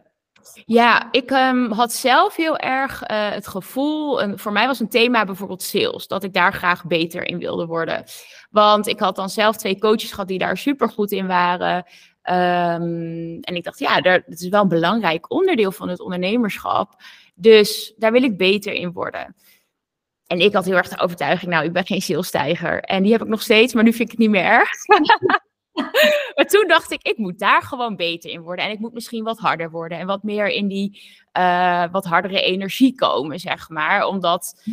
Ja, 0.66 1.08
ik 1.12 1.32
um, 1.32 1.72
had 1.72 1.94
zelf 1.94 2.36
heel 2.36 2.58
erg 2.58 3.02
uh, 3.02 3.30
het 3.30 3.48
gevoel, 3.48 4.38
voor 4.38 4.52
mij 4.52 4.68
was 4.68 4.80
een 4.80 4.90
thema 4.90 5.26
bijvoorbeeld 5.26 5.62
sales, 5.62 6.08
dat 6.08 6.24
ik 6.24 6.34
daar 6.34 6.54
graag 6.54 6.86
beter 6.86 7.28
in 7.28 7.38
wilde 7.38 7.66
worden. 7.66 8.04
Want 8.50 8.88
ik 8.88 9.00
had 9.00 9.16
dan 9.16 9.30
zelf 9.30 9.58
twee 9.58 9.80
coaches 9.80 10.12
gehad 10.12 10.28
die 10.28 10.40
daar 10.40 10.58
super 10.58 10.90
goed 10.90 11.12
in 11.12 11.28
waren. 11.28 11.76
Um, 12.24 13.40
en 13.40 13.56
ik 13.56 13.64
dacht, 13.64 13.80
ja, 13.80 14.02
dat 14.02 14.22
is 14.28 14.50
wel 14.50 14.62
een 14.62 14.68
belangrijk 14.68 15.32
onderdeel 15.32 15.72
van 15.72 15.90
het 15.90 16.00
ondernemerschap. 16.00 16.96
Dus 17.36 17.94
daar 17.98 18.12
wil 18.12 18.24
ik 18.24 18.38
beter 18.38 18.74
in 18.74 18.92
worden. 18.92 19.36
En 20.32 20.40
ik 20.40 20.54
had 20.54 20.66
heel 20.66 20.76
erg 20.76 20.88
de 20.88 21.00
overtuiging, 21.00 21.52
nou, 21.52 21.66
ik 21.66 21.74
ben 21.74 21.86
geen 21.86 22.02
salestijger. 22.02 22.82
En 22.82 23.04
die 23.04 23.12
heb 23.12 23.22
ik 23.22 23.28
nog 23.28 23.42
steeds, 23.42 23.74
maar 23.74 23.84
nu 23.84 23.94
vind 23.94 24.04
ik 24.04 24.12
het 24.12 24.20
niet 24.20 24.30
meer 24.30 24.44
erg. 24.44 24.70
maar 26.36 26.46
toen 26.46 26.68
dacht 26.68 26.92
ik, 26.92 27.02
ik 27.02 27.18
moet 27.18 27.40
daar 27.40 27.62
gewoon 27.62 27.96
beter 27.96 28.30
in 28.30 28.42
worden. 28.42 28.66
En 28.66 28.72
ik 28.72 28.80
moet 28.80 28.94
misschien 28.94 29.24
wat 29.24 29.38
harder 29.38 29.72
worden. 29.72 29.98
En 29.98 30.08
wat 30.08 30.24
meer 30.24 30.48
in 30.48 30.68
die 30.68 31.02
uh, 31.38 31.86
wat 31.92 32.06
hardere 32.06 32.42
energie 32.42 32.96
komen, 32.96 33.40
zeg 33.40 33.70
maar. 33.70 34.06
Omdat 34.06 34.64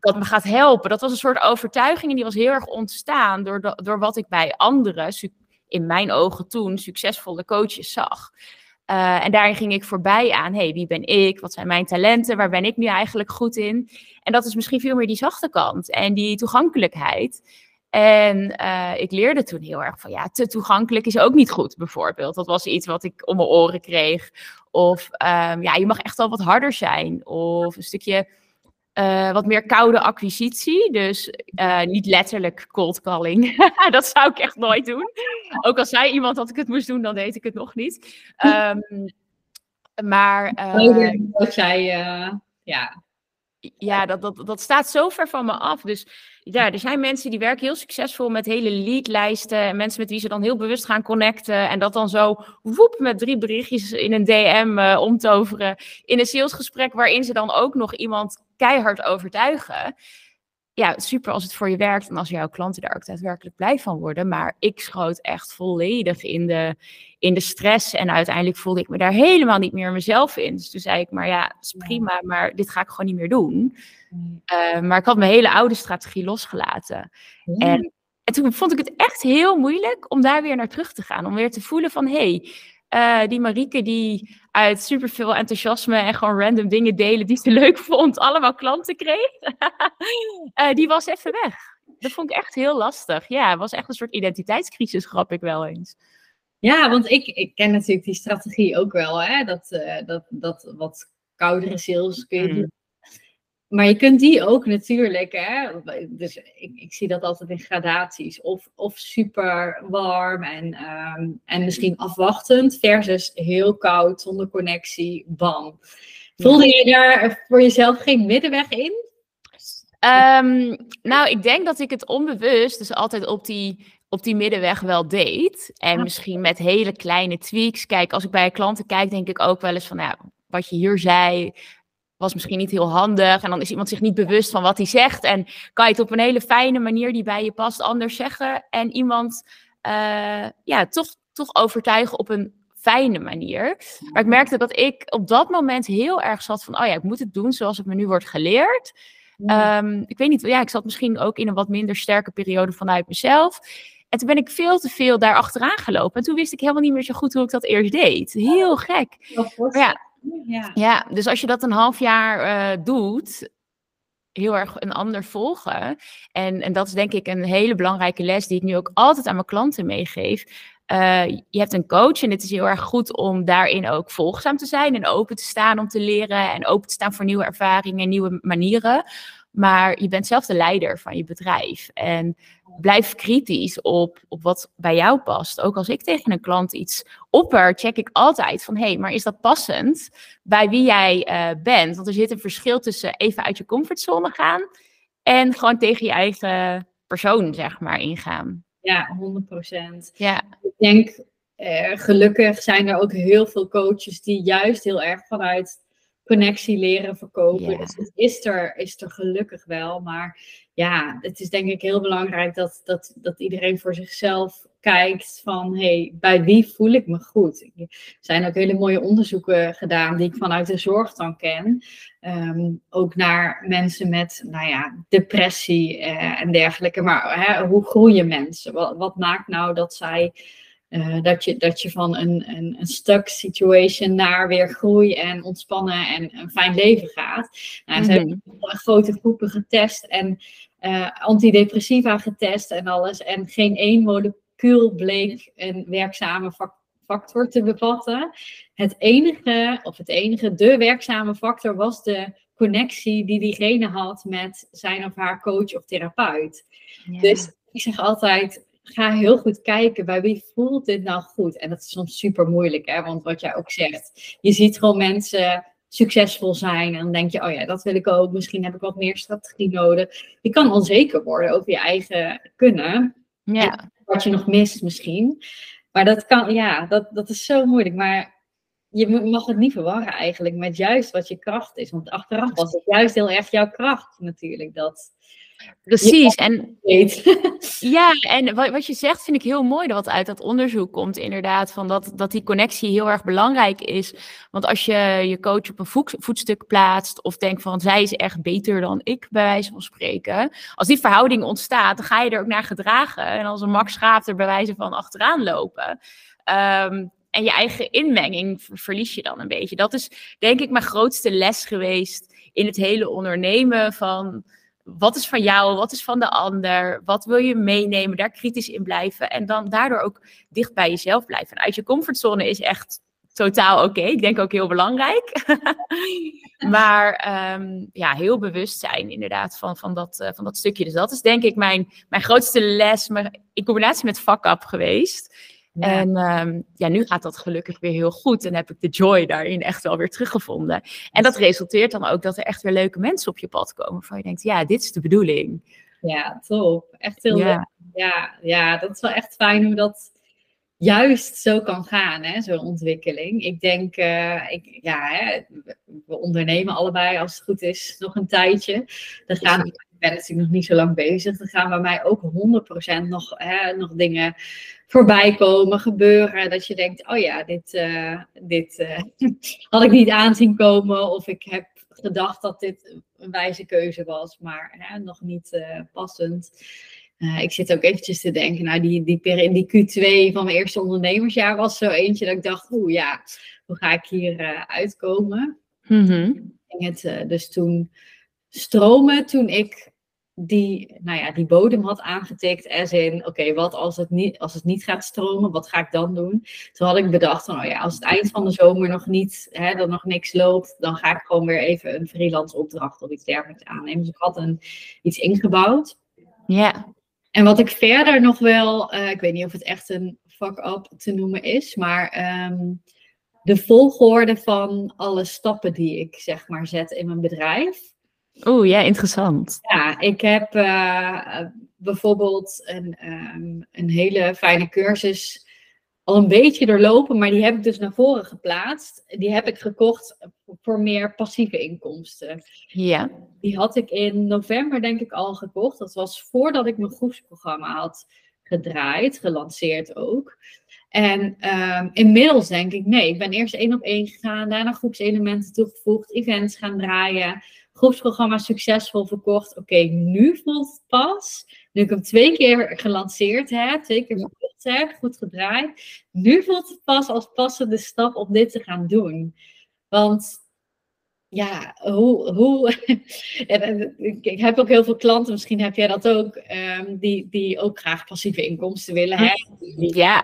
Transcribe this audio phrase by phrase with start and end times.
[0.00, 0.90] dat me gaat helpen.
[0.90, 4.28] Dat was een soort overtuiging en die was heel erg ontstaan door, door wat ik
[4.28, 5.14] bij anderen,
[5.68, 8.30] in mijn ogen toen, succesvolle coaches zag.
[8.92, 11.40] Uh, en daarin ging ik voorbij aan, hey, wie ben ik?
[11.40, 12.36] Wat zijn mijn talenten?
[12.36, 13.88] Waar ben ik nu eigenlijk goed in?
[14.22, 17.42] En dat is misschien veel meer die zachte kant en die toegankelijkheid.
[17.90, 21.76] En uh, ik leerde toen heel erg van ja, te toegankelijk is ook niet goed,
[21.76, 22.34] bijvoorbeeld.
[22.34, 24.30] Dat was iets wat ik om mijn oren kreeg.
[24.70, 27.26] Of um, ja, je mag echt wel wat harder zijn.
[27.26, 28.28] Of een stukje
[28.94, 30.92] uh, wat meer koude acquisitie.
[30.92, 33.56] Dus uh, niet letterlijk cold calling.
[33.90, 35.10] dat zou ik echt nooit doen.
[35.60, 38.24] Ook al zei iemand dat ik het moest doen, dan deed ik het nog niet.
[38.44, 39.12] Um,
[40.04, 40.52] maar.
[40.76, 41.84] Uh, dat jij,
[42.62, 43.02] ja,
[43.78, 45.80] ja, dat, dat, dat staat zo ver van me af.
[45.80, 46.06] Dus
[46.40, 49.58] ja, er zijn mensen die werken heel succesvol met hele leadlijsten.
[49.58, 51.68] En mensen met wie ze dan heel bewust gaan connecten.
[51.68, 55.76] En dat dan zo woep met drie berichtjes in een DM uh, omtoveren.
[56.04, 59.94] In een salesgesprek waarin ze dan ook nog iemand keihard overtuigen
[60.74, 63.78] ja, super als het voor je werkt en als jouw klanten daar ook daadwerkelijk blij
[63.78, 64.28] van worden.
[64.28, 66.76] Maar ik schoot echt volledig in de,
[67.18, 70.56] in de stress en uiteindelijk voelde ik me daar helemaal niet meer mezelf in.
[70.56, 73.28] Dus toen zei ik, maar ja, is prima, maar dit ga ik gewoon niet meer
[73.28, 73.76] doen.
[74.12, 77.10] Uh, maar ik had mijn hele oude strategie losgelaten.
[77.44, 77.92] En,
[78.24, 81.26] en toen vond ik het echt heel moeilijk om daar weer naar terug te gaan.
[81.26, 82.48] Om weer te voelen van, hé, hey,
[82.94, 87.78] uh, die Marieke die uit superveel enthousiasme en gewoon random dingen delen die ze leuk
[87.78, 89.30] vond, allemaal klanten kreeg,
[90.60, 91.54] uh, die was even weg.
[91.98, 93.28] Dat vond ik echt heel lastig.
[93.28, 95.96] Ja, het was echt een soort identiteitscrisis, grap ik wel eens.
[96.58, 99.44] Ja, want ik, ik ken natuurlijk die strategie ook wel, hè?
[99.44, 102.54] Dat, uh, dat, dat wat koudere sales kun je mm.
[102.54, 102.72] doen
[103.72, 105.68] maar je kunt die ook natuurlijk, hè,
[106.08, 111.64] dus ik, ik, zie dat altijd in gradaties, of, of super warm en, um, en
[111.64, 115.78] misschien afwachtend, versus heel koud, zonder connectie, bam.
[116.36, 118.92] Voelde je daar voor jezelf geen middenweg in?
[120.04, 124.80] Um, nou, ik denk dat ik het onbewust, dus altijd op die, op die middenweg
[124.80, 125.72] wel deed.
[125.74, 127.86] En misschien met hele kleine tweaks.
[127.86, 130.14] Kijk, als ik bij klanten kijk, denk ik ook wel eens van, nou,
[130.46, 131.52] wat je hier zei,
[132.22, 133.42] was misschien niet heel handig.
[133.42, 135.24] En dan is iemand zich niet bewust van wat hij zegt.
[135.24, 138.64] En kan je het op een hele fijne manier die bij je past anders zeggen.
[138.70, 139.42] En iemand
[139.86, 143.76] uh, ja, toch, toch overtuigen op een fijne manier.
[144.12, 147.02] Maar ik merkte dat ik op dat moment heel erg zat van, oh ja, ik
[147.02, 148.92] moet het doen zoals het me nu wordt geleerd.
[149.46, 152.72] Um, ik weet niet, ja, ik zat misschien ook in een wat minder sterke periode
[152.72, 153.60] vanuit mezelf.
[154.08, 156.16] En toen ben ik veel te veel daar achteraan gelopen.
[156.16, 158.32] En toen wist ik helemaal niet meer zo goed hoe ik dat eerst deed.
[158.32, 159.16] Heel gek.
[159.56, 160.00] Maar ja,
[160.46, 160.70] ja.
[160.74, 163.50] ja, dus als je dat een half jaar uh, doet,
[164.32, 165.96] heel erg een ander volgen.
[166.32, 169.26] En, en dat is denk ik een hele belangrijke les die ik nu ook altijd
[169.26, 170.44] aan mijn klanten meegeef.
[170.92, 174.56] Uh, je hebt een coach en het is heel erg goed om daarin ook volgzaam
[174.56, 177.44] te zijn en open te staan om te leren en open te staan voor nieuwe
[177.44, 179.04] ervaringen en nieuwe manieren.
[179.52, 181.90] Maar je bent zelf de leider van je bedrijf.
[181.94, 182.36] En
[182.80, 185.60] blijf kritisch op, op wat bij jou past.
[185.60, 188.76] Ook als ik tegen een klant iets opper, check ik altijd van...
[188.76, 190.10] hé, hey, maar is dat passend
[190.42, 191.96] bij wie jij uh, bent?
[191.96, 194.68] Want er zit een verschil tussen even uit je comfortzone gaan...
[195.22, 198.64] en gewoon tegen je eigen persoon, zeg maar, ingaan.
[198.80, 200.10] Ja, 100 procent.
[200.14, 200.42] Ja.
[200.62, 201.20] Ik denk,
[201.56, 204.22] uh, gelukkig zijn er ook heel veel coaches...
[204.22, 205.78] die juist heel erg vanuit
[206.24, 207.78] connectie leren verkopen.
[207.78, 210.00] Dus het is er, is er gelukkig wel.
[210.00, 210.40] Maar
[210.74, 215.78] ja, het is denk ik heel belangrijk dat, dat, dat iedereen voor zichzelf kijkt van
[215.78, 217.70] hey, bij wie voel ik me goed?
[217.76, 217.86] Er
[218.20, 221.84] zijn ook hele mooie onderzoeken gedaan die ik vanuit de zorg dan ken.
[222.20, 227.02] Ehm, ook naar mensen met nou ja, depressie uh, en dergelijke.
[227.02, 228.72] Maar hè, hoe groeien mensen?
[228.72, 230.32] Wat, wat maakt nou dat zij
[230.92, 235.44] uh, dat, je, dat je van een, een, een stuck situation naar weer groei en
[235.44, 237.48] ontspannen en een fijn leven gaat.
[237.86, 238.76] Nou, ze hebben mhm.
[238.76, 240.38] grote groepen getest en
[240.80, 243.22] uh, antidepressiva getest en alles.
[243.22, 246.52] En geen één molecuul bleek een werkzame
[247.06, 248.30] factor te bevatten.
[248.74, 254.68] Het enige, of het enige, de werkzame factor was de connectie die diegene had met
[254.70, 256.64] zijn of haar coach of therapeut.
[257.20, 261.58] Dus ik zeg altijd, ga heel goed kijken bij wie voelt dit nou goed.
[261.58, 263.02] En dat is soms super moeilijk, hè?
[263.02, 267.42] want wat jij ook zegt, je ziet gewoon mensen succesvol zijn en dan denk je,
[267.42, 268.32] oh ja, dat wil ik ook.
[268.32, 270.24] Misschien heb ik wat meer strategie nodig.
[270.40, 273.14] Je kan onzeker worden over je eigen kunnen.
[273.44, 273.90] Ja.
[274.04, 275.42] Wat je nog mist misschien.
[275.90, 277.94] Maar dat kan, ja, dat, dat is zo moeilijk.
[277.94, 278.42] Maar
[278.88, 281.90] je mag het niet verwarren eigenlijk met juist wat je kracht is.
[281.90, 284.74] Want achteraf was het juist heel erg jouw kracht natuurlijk.
[284.74, 285.10] Dat,
[285.84, 286.34] Precies.
[286.34, 286.78] En,
[287.96, 291.16] ja, en wat, wat je zegt vind ik heel mooi wat uit dat onderzoek komt,
[291.16, 291.72] inderdaad.
[291.72, 294.14] Van dat, dat die connectie heel erg belangrijk is.
[294.50, 298.42] Want als je je coach op een voetstuk plaatst of denkt van zij is echt
[298.42, 300.50] beter dan ik, bij wijze van spreken.
[300.74, 303.26] Als die verhouding ontstaat, dan ga je er ook naar gedragen.
[303.26, 305.98] En als een Max Schaap er bij wijze van achteraan lopen.
[306.44, 309.76] Ehm, en je eigen inmenging verlies je dan een beetje.
[309.76, 314.44] Dat is denk ik mijn grootste les geweest in het hele ondernemen van
[314.98, 318.68] wat is van jou, wat is van de ander, wat wil je meenemen, daar kritisch
[318.68, 321.56] in blijven en dan daardoor ook dicht bij jezelf blijven.
[321.56, 323.00] En uit je comfortzone is echt
[323.32, 325.44] totaal oké, ik denk ook heel belangrijk.
[326.74, 330.84] maar ehm, ja, heel bewust zijn inderdaad van, van, dat, uh, van dat stukje.
[330.84, 335.34] Dus dat is denk ik mijn, mijn grootste les, maar in combinatie met vakap geweest.
[335.80, 338.44] En ehm, ja, nu gaat dat gelukkig weer heel goed.
[338.44, 340.80] En heb ik de joy daarin echt wel weer teruggevonden.
[341.10, 343.92] En dat resulteert dan ook dat er echt weer leuke mensen op je pad komen.
[343.92, 345.76] Waarvan je denkt, ja, dit is de bedoeling.
[346.00, 346.94] Ja, top.
[346.98, 347.46] Echt heel ja.
[347.46, 347.66] leuk.
[347.94, 350.10] Ja, ja, dat is wel echt fijn hoe dat
[350.76, 353.44] juist zo kan gaan, hè, zo'n ontwikkeling.
[353.44, 355.40] Ik denk, uh, ik, ja, hè,
[356.06, 358.84] we ondernemen allebei als het goed is nog een tijdje.
[359.26, 361.38] Dan gaan, ik ben natuurlijk nog niet zo lang bezig.
[361.38, 364.34] Dan gaan bij mij ook 100% nog, hè, nog dingen
[364.92, 366.50] voorbij komen, gebeuren.
[366.50, 369.02] Dat je denkt, oh ja, dit, uh, dit uh,
[369.70, 371.10] had ik niet aanzien komen.
[371.10, 376.50] Of ik heb gedacht dat dit een wijze keuze was, maar nog niet uh, passend.
[377.40, 379.20] ik zit ook eventjes te denken, nou die, die,
[379.52, 383.22] die Q2 van mijn eerste ondernemersjaar was zo eentje dat ik dacht, oeh ja,
[383.66, 385.58] hoe ga ik hier uitkomen?
[385.86, 386.58] Mm -hmm.
[386.68, 387.90] het dus toen
[388.48, 389.91] stromen toen ik
[390.34, 392.68] die, nou ja, die bodem had aangetikt.
[392.68, 395.90] As in, oké, wat als het, niet, als het niet gaat stromen, wat ga ik
[395.90, 396.44] dan doen?
[396.72, 399.48] Toen had ik bedacht, van, oh ja, als het eind van de zomer nog niet,
[399.50, 403.10] hè, dan nog niks loopt, dan ga ik gewoon weer even een freelance opdracht of
[403.10, 404.00] iets dergelijks aannemen.
[404.00, 404.60] Dus ik had een,
[405.02, 405.98] iets ingebouwd.
[406.46, 406.94] Ja.
[407.30, 410.88] En wat ik verder nog wel, uh, ik weet niet of het echt een fuck-up
[410.96, 412.82] te noemen is, maar um,
[413.42, 417.91] de volgorde van alle stappen die ik zeg maar zet in mijn bedrijf.
[418.44, 419.58] Oeh, ja, interessant.
[419.62, 421.40] Ja, ik heb uh,
[421.76, 425.46] bijvoorbeeld een, um, een hele fijne cursus
[426.04, 429.04] al een beetje doorlopen, maar die heb ik dus naar voren geplaatst.
[429.06, 430.16] Die heb ik gekocht
[430.62, 432.42] voor meer passieve inkomsten.
[432.66, 433.10] Ja.
[433.40, 435.78] Die had ik in november denk ik al gekocht.
[435.78, 438.06] Dat was voordat ik mijn groepsprogramma had
[438.42, 440.38] gedraaid, gelanceerd ook.
[440.88, 445.52] En um, inmiddels denk ik, nee, ik ben eerst één op één gegaan, daarna groepselementen
[445.52, 447.42] toegevoegd, events gaan draaien
[447.72, 449.56] groepsprogramma succesvol verkocht.
[449.56, 451.44] Oké, nu voelt het pas.
[451.72, 456.04] Nu ik hem twee keer gelanceerd heb, twee keer verkocht heb, goed gedraaid.
[456.10, 459.34] Nu voelt het pas als passende stap om dit te gaan doen.
[459.88, 460.40] Want
[461.28, 462.32] ja, hoe.
[462.32, 462.74] hoe
[464.32, 466.36] ik heb ook heel veel klanten, misschien heb jij dat ook,
[466.80, 469.88] um, die, die ook graag passieve inkomsten willen hebben.
[469.94, 470.22] Ja.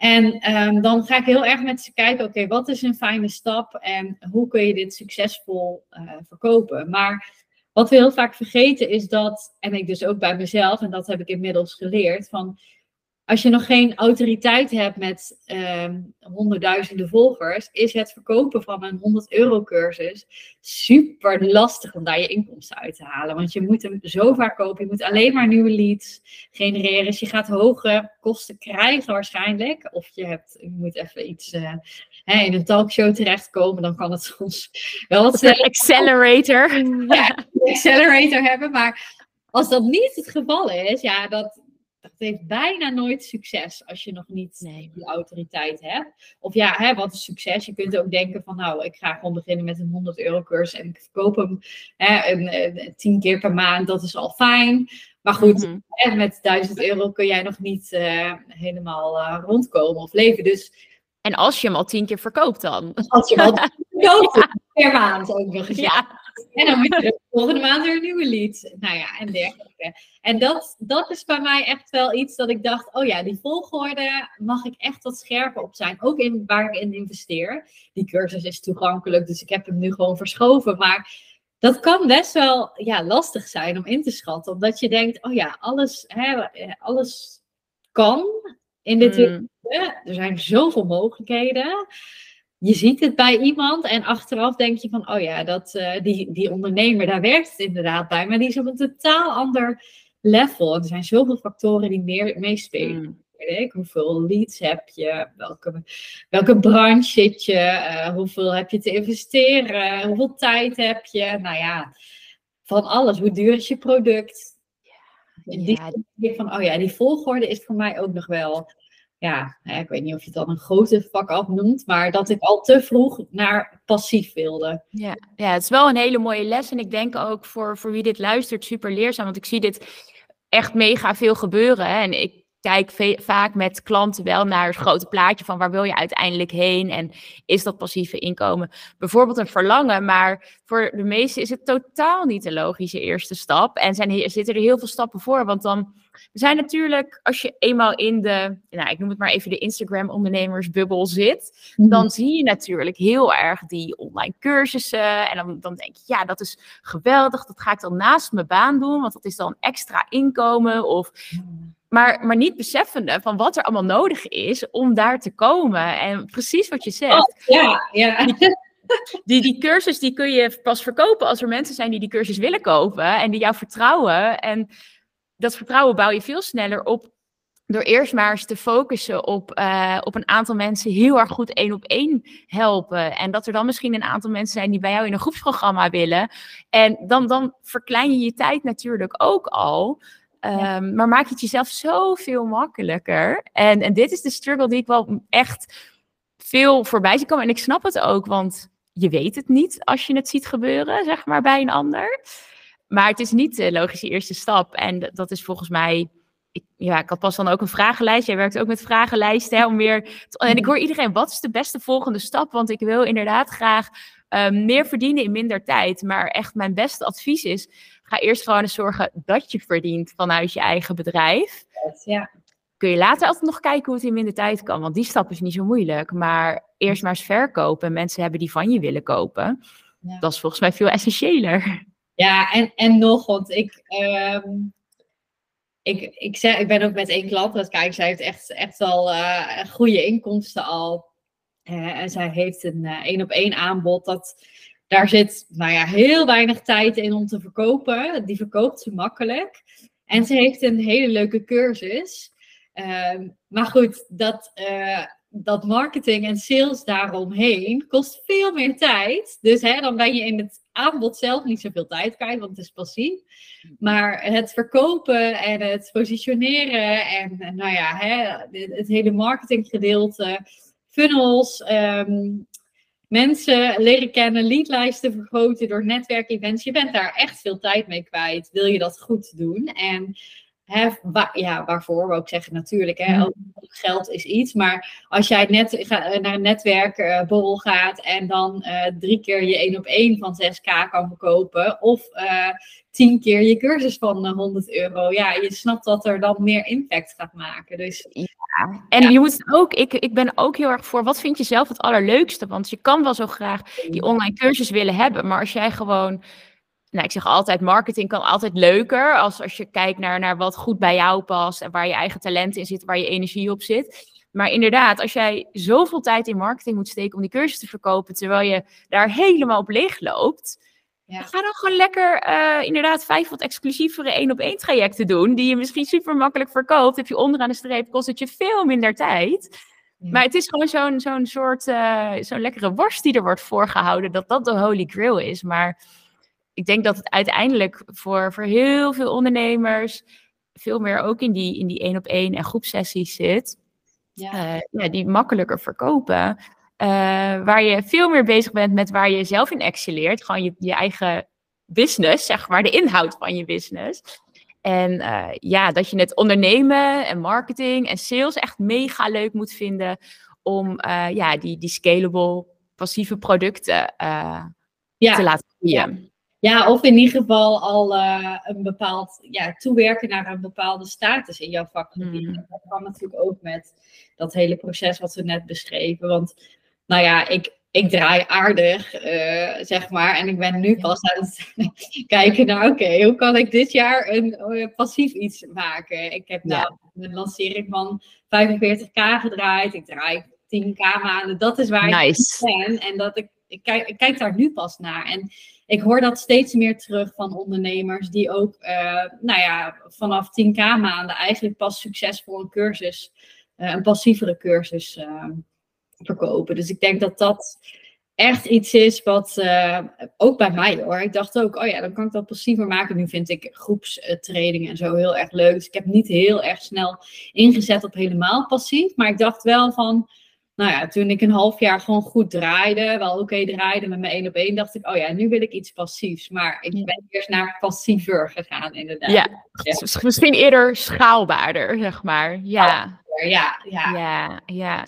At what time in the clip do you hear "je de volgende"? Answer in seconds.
66.94-67.60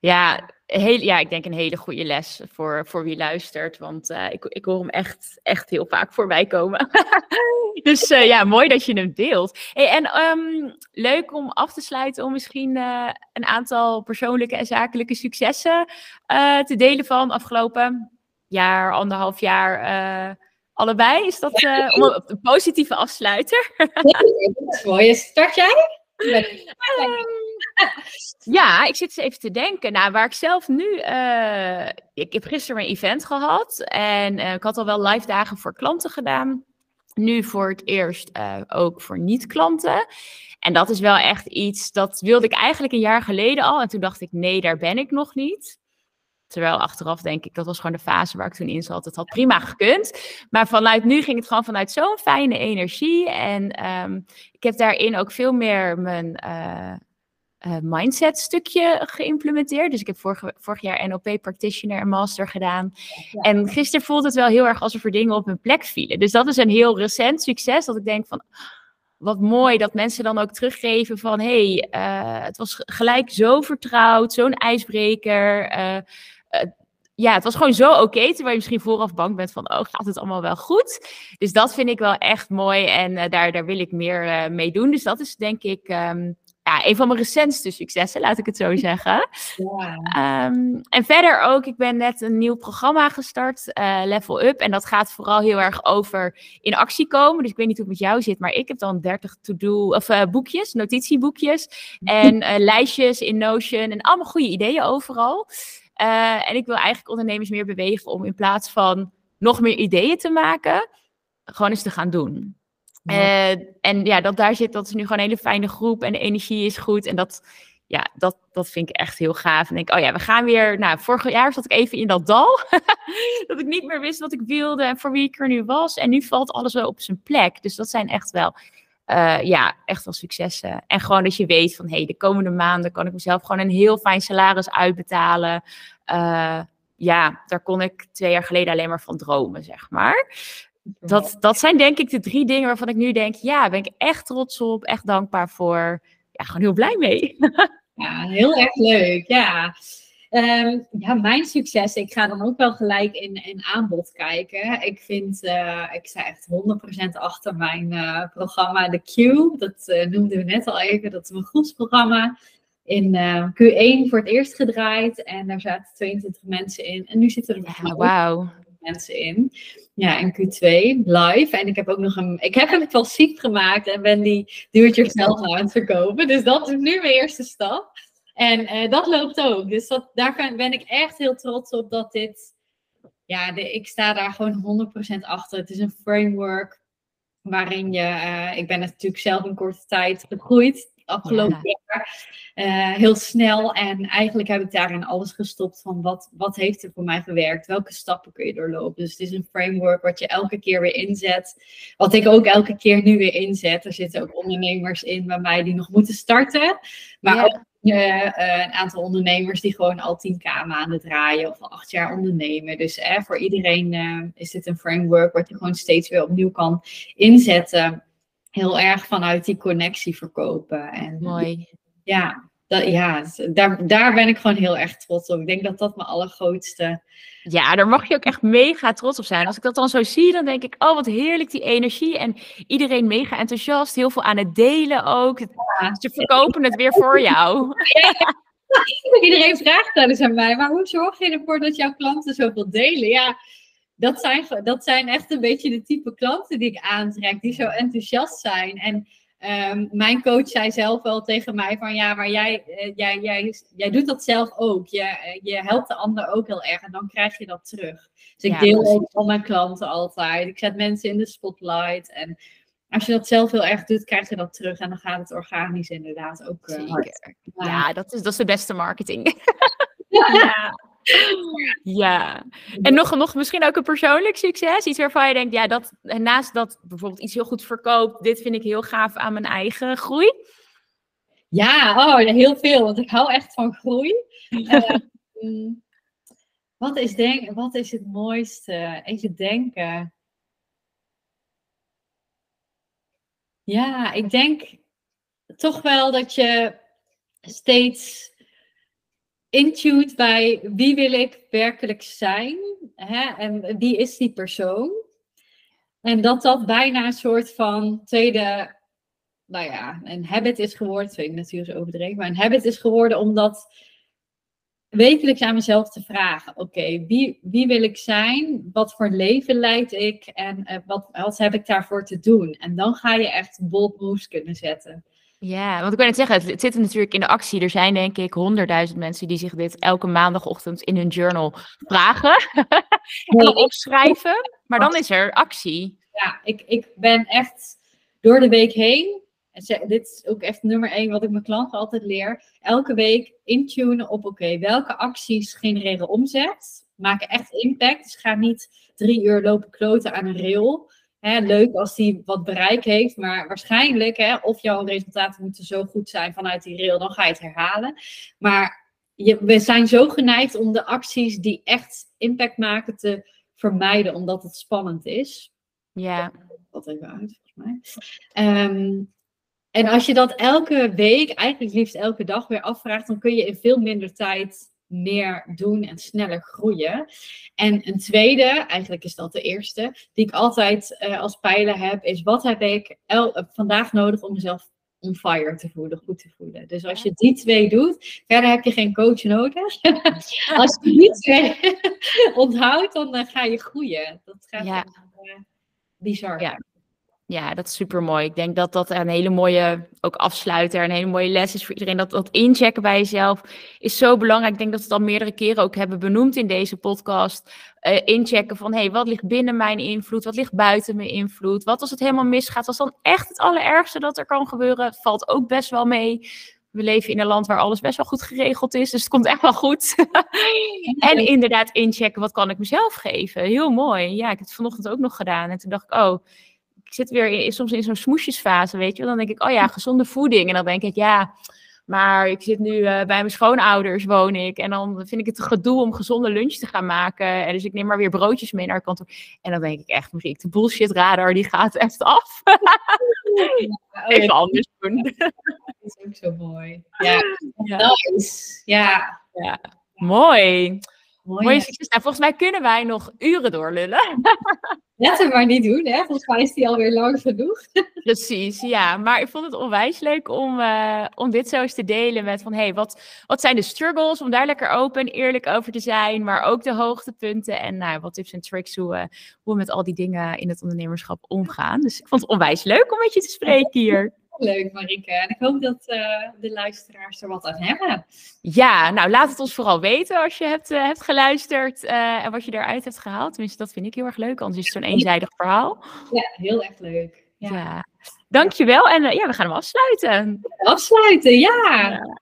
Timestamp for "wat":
69.16-69.40, 124.20-124.32, 196.02-196.30, 196.32-196.56, 200.02-200.18, 201.96-202.14, 215.32-215.48, 230.94-231.06, 286.76-286.96, 287.50-287.74, 318.72-318.94, 320.86-321.08, 321.12-321.38, 341.10-341.22, 352.24-352.44, 366.70-366.88, 382.22-382.42, 408.90-409.08, 410.24-410.34, 411.64-411.80, 422.20-422.32, 462.74-463.02, 463.26-463.40, 468.00-468.14, 477.28-477.44, 482.30-482.44